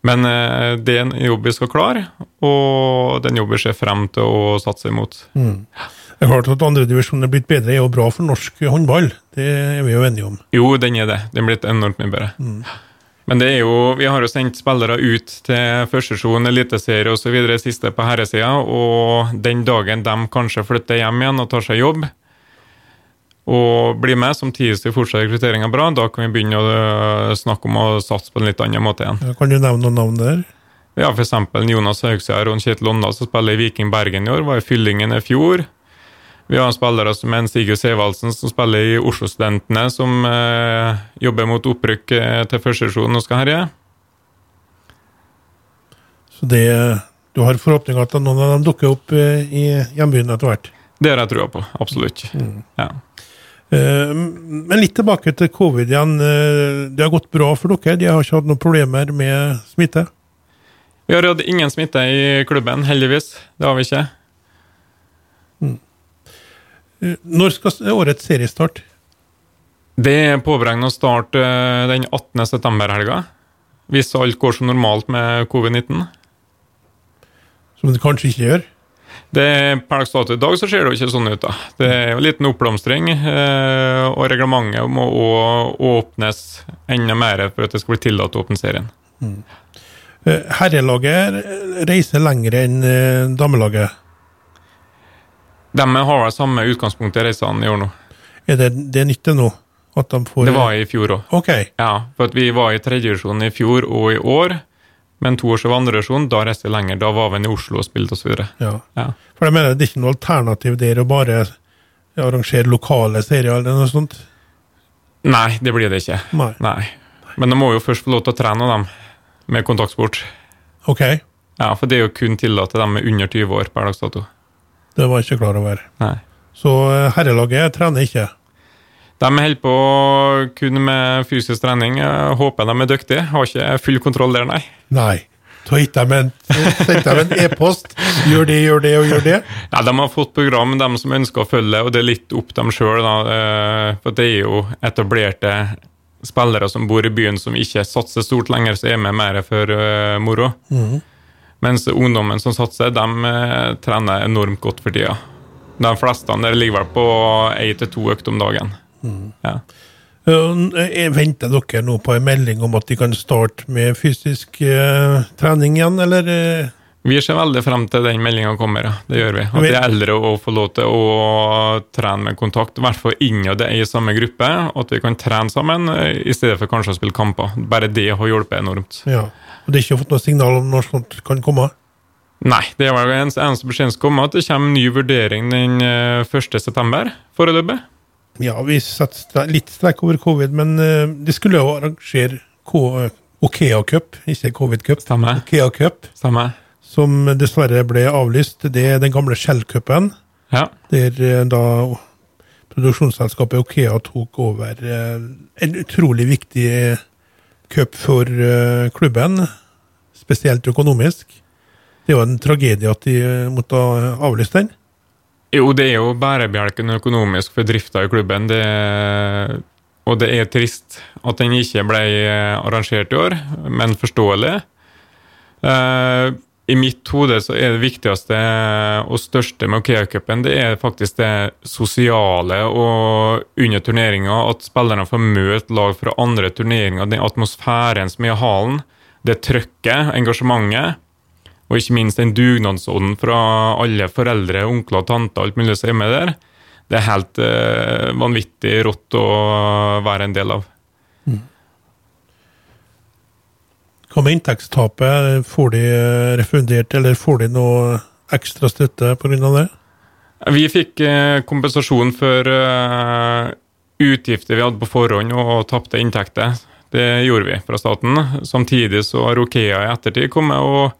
Men 0.05 0.27
eh, 0.29 0.75
det 0.83 0.97
er 0.99 1.07
en 1.07 1.15
jobb 1.17 1.47
vi 1.47 1.55
skal 1.57 1.71
klare, 1.73 2.03
og 2.45 3.23
den 3.25 3.39
jobben 3.39 3.63
ser 3.63 3.77
frem 3.79 4.09
til 4.13 4.27
å 4.27 4.59
satse 4.61 4.91
imot. 4.91 5.23
Mm. 5.39 5.63
Det 6.19 6.27
er 6.27 6.33
klart 6.35 6.51
at 6.53 6.65
Andredivisjonen 6.67 7.25
er 7.25 7.31
blitt 7.33 7.49
bedre, 7.49 7.73
er 7.73 7.81
jo 7.81 7.89
bra 7.91 8.11
for 8.13 8.27
norsk 8.27 8.61
håndball. 8.61 9.09
Det 9.33 9.47
er 9.47 9.81
vi 9.87 9.95
jo 9.95 10.03
enige 10.05 10.27
om. 10.29 10.37
Jo, 10.53 10.69
den 10.83 10.99
er 11.01 11.09
det. 11.09 11.21
Den 11.33 11.47
er 11.47 11.49
blitt 11.49 11.65
enormt 11.71 12.03
mye 12.03 12.13
bedre. 12.13 12.29
Mm. 12.43 12.61
Men 13.33 13.41
det 13.41 13.47
er 13.49 13.63
jo, 13.63 13.95
vi 13.97 14.05
har 14.05 14.21
jo 14.21 14.29
sendt 14.29 14.59
spillere 14.61 14.99
ut 15.01 15.31
til 15.47 15.87
førstesjon, 15.89 16.45
eliteserie 16.51 17.15
osv. 17.15 17.37
siste 17.63 17.89
på 17.89 18.05
herresida, 18.05 18.51
og 18.61 19.31
den 19.33 19.63
dagen 19.65 20.03
de 20.05 20.17
kanskje 20.35 20.61
flytter 20.69 21.01
hjem 21.01 21.23
igjen 21.25 21.41
og 21.41 21.49
tar 21.49 21.65
seg 21.65 21.81
jobb, 21.81 22.05
og 23.49 24.03
blir 24.05 24.21
med, 24.21 24.37
samtidig 24.37 24.77
som 24.77 24.93
fortsatt 24.93 25.25
rekrutteringa 25.25 25.71
bra, 25.73 25.89
da 25.97 26.11
kan 26.13 26.27
vi 26.27 26.35
begynne 26.35 26.61
å 26.61 26.67
øh, 26.75 27.33
snakke 27.41 27.73
om 27.73 27.81
å 27.81 27.87
satse 28.05 28.29
på 28.35 28.43
en 28.43 28.51
litt 28.51 28.61
annen 28.61 28.85
måte 28.85 29.09
igjen. 29.09 29.33
Kan 29.41 29.49
du 29.49 29.57
nevne 29.57 29.81
noen 29.81 29.97
navn 30.03 30.21
der? 30.21 30.45
Ja, 31.01 31.09
f.eks. 31.09 31.33
Jonas 31.73 32.05
Haugsgjerd 32.05 32.53
og 32.53 32.61
Kjetil 32.61 32.93
Åndal, 32.93 33.17
som 33.17 33.33
spiller 33.33 33.57
i 33.57 33.63
Viking 33.65 33.89
Bergen 33.95 34.29
i 34.29 34.35
år, 34.35 34.45
var 34.45 34.61
i 34.61 34.67
Fyllingen 34.67 35.17
i 35.17 35.25
fjor. 35.25 35.65
Vi 36.53 36.59
har 36.59 36.73
spillere 36.73 37.15
som 37.15 37.33
en 37.33 37.47
Sigurd 37.49 37.79
Sevaldsen, 37.81 38.33
som 38.37 38.51
spiller 38.51 38.85
i 38.85 38.97
Oslo-studentene, 39.01 39.87
som 39.89 40.27
eh, 40.29 40.99
jobber 41.25 41.49
mot 41.49 41.65
opprykk 41.71 42.13
øh, 42.13 42.43
til 42.51 42.61
førstesjon 42.61 43.17
og 43.17 43.25
skal 43.25 43.41
herje. 43.41 43.63
Så 46.37 46.51
det, 46.53 46.69
du 47.33 47.41
har 47.47 47.57
forhåpninger 47.57 48.05
at 48.05 48.19
noen 48.21 48.45
av 48.45 48.53
dem 48.53 48.69
dukker 48.69 48.93
opp 48.93 49.17
øh, 49.17 49.49
i 49.49 49.65
hjembyen 49.97 50.37
etter 50.37 50.53
hvert? 50.53 50.69
Det 51.01 51.15
har 51.15 51.25
jeg 51.25 51.33
trua 51.33 51.49
på, 51.57 51.65
absolutt. 51.81 52.27
Mm. 52.37 52.61
Ja. 52.85 52.91
Eh, 53.73 54.13
men 54.13 54.77
litt 54.77 54.99
tilbake 55.01 55.33
til 55.33 55.55
covid 55.57 55.89
igjen. 55.89 56.19
Eh, 56.21 56.87
det 56.93 57.09
har 57.09 57.17
gått 57.17 57.33
bra 57.33 57.55
for 57.57 57.73
dere? 57.79 57.97
De 57.97 58.13
har 58.13 58.21
ikke 58.21 58.43
hatt 58.43 58.53
noen 58.53 58.61
problemer 58.61 59.09
med 59.09 59.63
smitte? 59.73 60.05
Vi 61.09 61.17
har 61.17 61.33
hatt 61.33 61.47
ingen 61.49 61.73
smitte 61.73 62.05
i 62.13 62.43
klubben, 62.45 62.85
heldigvis. 62.85 63.39
Det 63.57 63.73
har 63.73 63.81
vi 63.81 63.89
ikke. 63.89 64.11
Eh, 67.03 67.19
når 67.23 67.57
skal 67.57 67.93
årets 67.93 68.27
seriestart? 68.29 68.83
Det 70.03 70.17
er 70.33 70.43
påberegna 70.45 70.89
å 70.89 70.95
starte 70.95 71.43
den 71.91 72.07
18. 72.09 72.47
september-helga. 72.49 73.23
Hvis 73.93 74.15
alt 74.17 74.39
går 74.41 74.57
som 74.57 74.71
normalt 74.71 75.11
med 75.13 75.49
covid-19. 75.53 76.07
Som 77.81 77.93
det 77.93 78.01
kanskje 78.01 78.31
ikke 78.31 78.47
gjør? 78.47 78.63
Det, 79.33 79.49
per 79.89 80.03
dags 80.03 80.13
dato 80.13 80.37
i 80.37 80.41
dag 80.41 80.55
så 80.61 80.69
ser 80.69 80.85
det 80.85 80.93
jo 80.93 80.99
ikke 80.99 81.13
sånn 81.13 81.31
ut. 81.33 81.41
da. 81.43 81.53
Det 81.81 81.89
er 81.89 82.11
jo 82.13 82.21
en 82.21 82.25
liten 82.25 82.49
oppblomstring, 82.49 83.09
eh, 83.13 84.05
og 84.13 84.29
reglementet 84.33 84.89
må 84.93 85.07
òg 85.09 85.81
åpnes 85.89 86.43
enda 86.93 87.17
mer 87.17 87.47
for 87.51 87.67
at 87.67 87.75
det 87.75 87.81
skal 87.83 87.97
bli 87.97 88.03
tillatt 88.09 88.37
å 88.37 88.45
åpne 88.45 88.61
serien. 88.61 88.91
Mm. 89.25 89.41
Eh, 90.29 90.45
herrelaget 90.61 91.41
reiser 91.89 92.23
lenger 92.23 92.59
enn 92.61 92.79
eh, 92.87 93.33
damelaget? 93.41 94.02
De 95.73 95.87
har 95.97 96.23
vel 96.25 96.33
samme 96.33 96.65
utgangspunkt 96.69 97.17
i 97.17 97.27
reisene 97.27 97.67
i 97.67 97.71
år 97.73 97.81
nå. 97.81 97.91
Er 98.51 98.59
det, 98.61 98.73
det 98.93 99.07
nytt 99.09 99.33
nå? 99.33 99.49
nå? 99.49 99.53
De 99.95 100.25
får, 100.25 100.47
det 100.49 100.53
var 100.57 100.75
i 100.75 100.85
fjor 100.89 101.17
òg. 101.19 101.33
Okay. 101.43 101.67
Ja, 101.81 102.09
for 102.17 102.31
at 102.31 102.37
vi 102.37 102.51
var 102.57 102.73
i 102.73 102.81
tredjedivisjon 102.81 103.45
i 103.45 103.51
fjor 103.53 103.85
og 103.89 104.13
i 104.15 104.19
år. 104.19 104.57
Men 105.23 105.37
to 105.39 105.53
år 105.53 105.61
siden 105.61 105.71
var 105.71 105.79
vandrerevisjon, 105.79 106.25
da 106.33 106.41
reiste 106.49 106.67
vi 106.67 106.73
lenger. 106.75 106.97
Da 106.99 107.13
var 107.15 107.29
vi 107.31 107.43
i 107.45 107.51
Oslo 107.53 107.79
og 107.79 107.87
spilte 107.87 108.17
osv. 108.17 108.33
Ja. 108.59 108.73
ja. 108.99 109.05
For 109.39 109.47
jeg 109.47 109.55
mener, 109.55 109.77
det 109.77 109.87
er 109.87 109.93
ikke 109.93 110.03
noe 110.03 110.15
alternativ 110.17 110.79
der 110.81 110.99
å 110.99 111.05
bare 111.07 111.45
arrangere 112.19 112.69
lokale 112.69 113.23
serier 113.25 113.61
eller 113.61 113.79
noe 113.79 113.89
sånt? 113.91 114.17
Nei, 115.23 115.59
det 115.63 115.73
blir 115.77 115.93
det 115.93 116.03
ikke. 116.03 116.19
Nei. 116.41 116.51
Nei. 116.65 116.81
Men 117.39 117.55
de 117.55 117.59
må 117.61 117.71
jo 117.77 117.85
først 117.85 118.05
få 118.05 118.17
lov 118.17 118.25
til 118.27 118.35
å 118.35 118.39
trene 118.41 118.69
dem 118.73 118.89
med 119.55 119.65
kontaktsport. 119.69 120.19
Ok. 120.91 121.05
Ja, 121.61 121.71
For 121.79 121.87
det 121.87 121.99
er 121.99 122.07
jo 122.07 122.15
kun 122.17 122.37
tillatt 122.41 122.75
til 122.75 122.83
dem 122.83 122.97
med 122.97 123.07
under 123.07 123.31
20 123.31 123.61
år 123.61 123.71
per 123.73 123.87
dags 123.89 124.03
dato. 124.03 124.25
Det 124.97 125.09
var 125.09 125.21
jeg 125.21 125.31
ikke 125.31 125.43
klar 125.45 125.59
over. 125.61 125.83
Nei. 126.03 126.15
Så 126.57 126.73
eh, 126.93 127.11
herrelaget 127.17 127.77
trener 127.79 128.07
ikke? 128.07 128.29
De 129.23 129.29
holder 129.31 129.59
på 129.63 129.75
kun 130.59 130.81
med 130.83 131.29
fysisk 131.31 131.63
trening. 131.63 132.01
Jeg 132.03 132.39
håper 132.41 132.67
de 132.69 132.75
er 132.75 132.91
dyktige. 132.91 133.27
Har 133.31 133.47
ikke 133.47 133.77
full 133.85 134.01
kontroll 134.03 134.35
der, 134.35 134.49
nei. 134.49 134.63
Nei. 134.93 135.21
Så 135.63 135.79
gitt 135.79 135.95
dem 135.95 136.11
en, 136.17 136.33
e-post. 137.45 137.93
Gjør 138.27 138.49
det, 138.51 138.59
gjør 138.65 138.83
det 138.83 138.93
og 138.99 139.07
gjør 139.13 139.23
det. 139.29 139.37
Ja, 139.71 139.83
De 139.87 139.95
har 140.01 140.11
fått 140.11 140.35
program, 140.35 140.75
de 140.81 140.89
som 140.99 141.15
ønsker 141.15 141.45
å 141.45 141.49
følge, 141.49 141.85
og 141.85 141.93
det 141.95 142.03
er 142.03 142.09
litt 142.09 142.35
opp 142.35 142.51
dem 142.59 142.73
sjøl. 142.75 143.07
For 144.03 144.19
det 144.19 144.27
er 144.27 144.37
jo 144.43 144.65
etablerte 144.83 145.55
spillere 146.27 146.69
som 146.71 146.89
bor 146.91 147.07
i 147.07 147.11
byen 147.15 147.39
som 147.39 147.55
ikke 147.59 147.85
satser 147.87 148.27
stort 148.27 148.51
lenger, 148.53 148.79
så 148.79 148.93
er 148.93 149.01
med 149.03 149.17
mer 149.19 149.41
for 149.47 149.71
uh, 149.71 150.19
moro. 150.23 150.53
Mm. 150.71 151.01
Mens 151.63 151.87
ungdommen 151.89 152.41
som 152.43 152.55
satser, 152.57 152.91
de 152.95 153.07
uh, 153.27 153.75
trener 153.85 154.27
enormt 154.27 154.61
godt 154.63 154.83
for 154.83 154.95
tida. 154.95 155.15
De 155.83 155.95
fleste 155.99 156.35
der 156.43 156.59
ligger 156.59 156.81
vel 156.81 156.93
på 156.95 157.07
én 157.55 157.79
til 157.79 157.91
to 157.91 158.11
økter 158.13 158.35
om 158.35 158.43
dagen. 158.43 158.75
Mm. 159.03 159.33
Ja. 159.47 159.57
Uh, 160.27 160.69
venter 161.15 161.51
dere 161.51 161.83
nå 161.87 161.97
på 162.03 162.15
en 162.17 162.27
melding 162.27 162.63
om 162.63 162.75
at 162.79 162.87
de 162.91 162.99
kan 162.99 163.15
starte 163.15 163.67
med 163.71 163.97
fysisk 163.99 164.61
trening 165.39 165.79
igjen, 165.79 165.99
eller? 166.03 166.73
Vi 167.03 167.17
ser 167.19 167.35
veldig 167.35 167.65
frem 167.67 167.85
til 167.91 168.05
den 168.07 168.21
meldinga 168.23 168.53
kommer, 168.59 168.87
ja. 168.87 168.93
Det 169.11 169.19
gjør 169.19 169.39
vi. 169.41 169.45
At 169.51 169.65
de 169.65 169.71
eldre 169.75 170.15
å 170.15 170.37
få 170.39 170.53
lov 170.55 170.69
til 170.77 170.87
å 170.87 171.81
trene 171.95 172.29
med 172.29 172.39
kontakt, 172.39 172.79
i 172.79 172.85
hvert 172.85 173.01
fall 173.01 173.17
innad 173.27 173.65
i 173.67 173.81
samme 173.89 174.15
gruppe. 174.15 174.51
At 174.79 174.95
vi 174.95 175.01
kan 175.03 175.19
trene 175.19 175.51
sammen 175.51 175.91
eh, 175.91 176.21
i 176.23 176.35
stedet 176.37 176.61
for 176.61 176.71
kanskje 176.71 176.95
å 176.95 176.99
spille 177.01 177.17
kamper. 177.17 177.57
Bare 177.59 177.91
det 177.91 178.13
har 178.15 178.31
hjulpet 178.31 178.61
enormt. 178.61 179.01
Ja, 179.11 179.25
og 179.65 179.67
Det 179.67 179.81
er 179.81 179.87
ikke 179.89 179.99
fått 180.05 180.15
noe 180.15 180.23
signal 180.23 180.61
om 180.61 180.71
når 180.71 180.87
sånt 180.93 181.19
kan 181.27 181.43
komme? 181.43 181.73
Nei, 182.47 182.63
det 182.79 182.89
er 182.91 182.95
vel 182.95 183.11
eneste 183.17 183.67
beskjeden 183.67 183.95
som 183.95 184.03
kommer, 184.03 184.31
at 184.31 184.39
det 184.39 184.47
kommer 184.47 184.71
en 184.71 184.79
ny 184.79 184.87
vurdering 184.95 185.51
den 185.51 185.77
1.9. 185.83 187.03
Eh, 187.03 187.13
foreløpig. 187.39 187.81
Ja, 188.43 188.57
vi 188.67 188.79
setter 188.83 189.51
litt 189.51 189.75
strekk 189.75 190.07
over 190.07 190.23
covid, 190.23 190.55
men 190.57 190.79
de 191.27 191.35
skulle 191.35 191.59
jo 191.59 191.75
arrangere 191.75 192.41
Okea 193.43 193.83
Cup, 193.91 194.17
ikke 194.31 194.55
Covid 194.55 194.87
Cup. 194.87 195.03
Stemmer. 195.03 195.43
Okea 195.43 195.69
Cup. 195.75 196.07
Stemmer 196.17 196.55
som 196.93 197.25
dessverre 197.39 197.85
ble 197.89 198.05
avlyst. 198.11 198.67
Det 198.73 198.85
er 198.95 199.01
den 199.03 199.15
gamle 199.15 199.37
Shell-cupen, 199.39 200.11
ja. 200.53 200.67
der 200.93 201.23
eh, 201.23 201.45
da 201.49 201.63
produksjonsselskapet 202.73 203.63
Okea 203.63 203.97
tok 204.05 204.41
over 204.43 204.77
eh, 204.85 205.25
en 205.65 205.79
utrolig 205.81 206.29
viktig 206.29 206.69
cup 207.73 207.97
for 207.97 208.29
eh, 208.29 208.91
klubben, 208.97 209.41
spesielt 210.17 210.69
økonomisk. 210.69 211.27
Det 212.03 212.13
er 212.13 212.19
jo 212.19 212.27
en 212.27 212.39
tragedie 212.43 212.91
at 212.91 213.05
de 213.07 213.17
måtte 213.55 213.79
avlyse 213.79 214.57
den. 214.59 214.73
Jo, 215.53 215.69
det 215.77 215.91
er 215.91 215.99
jo 216.01 216.15
bærebjelken 216.17 216.97
økonomisk 216.97 217.53
for 217.55 217.69
drifta 217.69 218.05
i 218.05 218.09
klubben. 218.11 218.49
Det, 218.49 218.63
og 220.09 220.17
det 220.21 220.31
er 220.35 220.49
trist 220.51 220.99
at 221.23 221.41
den 221.41 221.53
ikke 221.59 221.85
ble 221.89 222.01
arrangert 222.57 223.13
i 223.13 223.21
år, 223.21 223.37
men 223.69 223.93
forståelig. 224.01 224.55
Uh, 225.63 226.33
i 226.67 226.77
mitt 226.79 227.09
hode 227.11 227.41
så 227.43 227.57
er 227.59 227.75
det 227.75 227.83
viktigste 227.83 228.39
og 229.11 229.19
største 229.19 229.67
med 229.67 229.83
Okea-cupen 229.83 230.45
det 230.45 230.53
er 230.61 230.79
faktisk 230.81 231.19
det 231.19 231.33
sosiale 231.67 232.61
og 232.69 233.43
under 233.59 233.83
turneringa. 233.83 234.37
At 234.53 234.63
spillerne 234.63 235.07
får 235.09 235.25
møte 235.25 235.75
lag 235.75 235.97
fra 235.99 236.15
andre 236.23 236.53
turneringer. 236.55 237.11
Den 237.11 237.25
atmosfæren 237.25 238.13
som 238.13 238.29
er 238.29 238.35
i 238.35 238.39
hallen. 238.39 238.79
Det 239.27 239.41
trøkket, 239.43 240.15
engasjementet. 240.15 241.03
Og 241.71 241.81
ikke 241.81 241.97
minst 241.97 242.21
den 242.21 242.35
dugnadsånden 242.37 243.17
fra 243.19 243.37
alle 243.83 244.07
foreldre, 244.13 244.67
onkler, 244.69 245.03
og 245.03 245.09
tanter, 245.09 245.47
alt 245.47 245.59
mulig 245.59 245.79
som 245.81 245.91
er 245.91 245.99
med 245.99 246.15
der. 246.15 246.35
Det 246.91 246.99
er 246.99 247.07
helt 247.07 247.39
uh, 247.41 248.11
vanvittig 248.21 248.75
rått 248.85 249.17
å 249.17 249.27
være 250.05 250.29
en 250.29 250.35
del 250.37 250.53
av. 250.59 250.67
Mm. 251.25 251.39
Hva 254.13 254.23
med 254.23 254.33
inntektstapet? 254.37 255.47
Får 255.49 255.71
de 255.71 255.83
eh, 255.89 256.37
refundert, 256.37 256.95
eller 256.95 257.15
får 257.17 257.39
de 257.45 257.49
noe 257.55 258.01
ekstra 258.33 258.69
støtte 258.69 259.15
pga. 259.17 259.37
det? 259.57 259.69
Vi 260.53 260.69
fikk 260.69 261.01
eh, 261.01 261.41
kompensasjon 261.49 262.13
for 262.17 262.49
eh, 262.49 263.53
utgifter 264.03 264.59
vi 264.59 264.65
hadde 264.65 264.81
på 264.83 264.91
forhånd 264.91 265.33
og 265.33 265.69
tapte 265.71 266.01
inntekter. 266.01 266.59
Det 266.93 267.23
gjorde 267.25 267.49
vi 267.49 267.61
fra 267.67 267.79
staten. 267.81 268.19
Samtidig 268.45 269.05
så 269.09 269.25
har 269.31 269.41
Okea 269.41 269.79
i 269.87 269.93
ettertid 269.95 270.29
kommet 270.31 270.61
og 270.61 270.91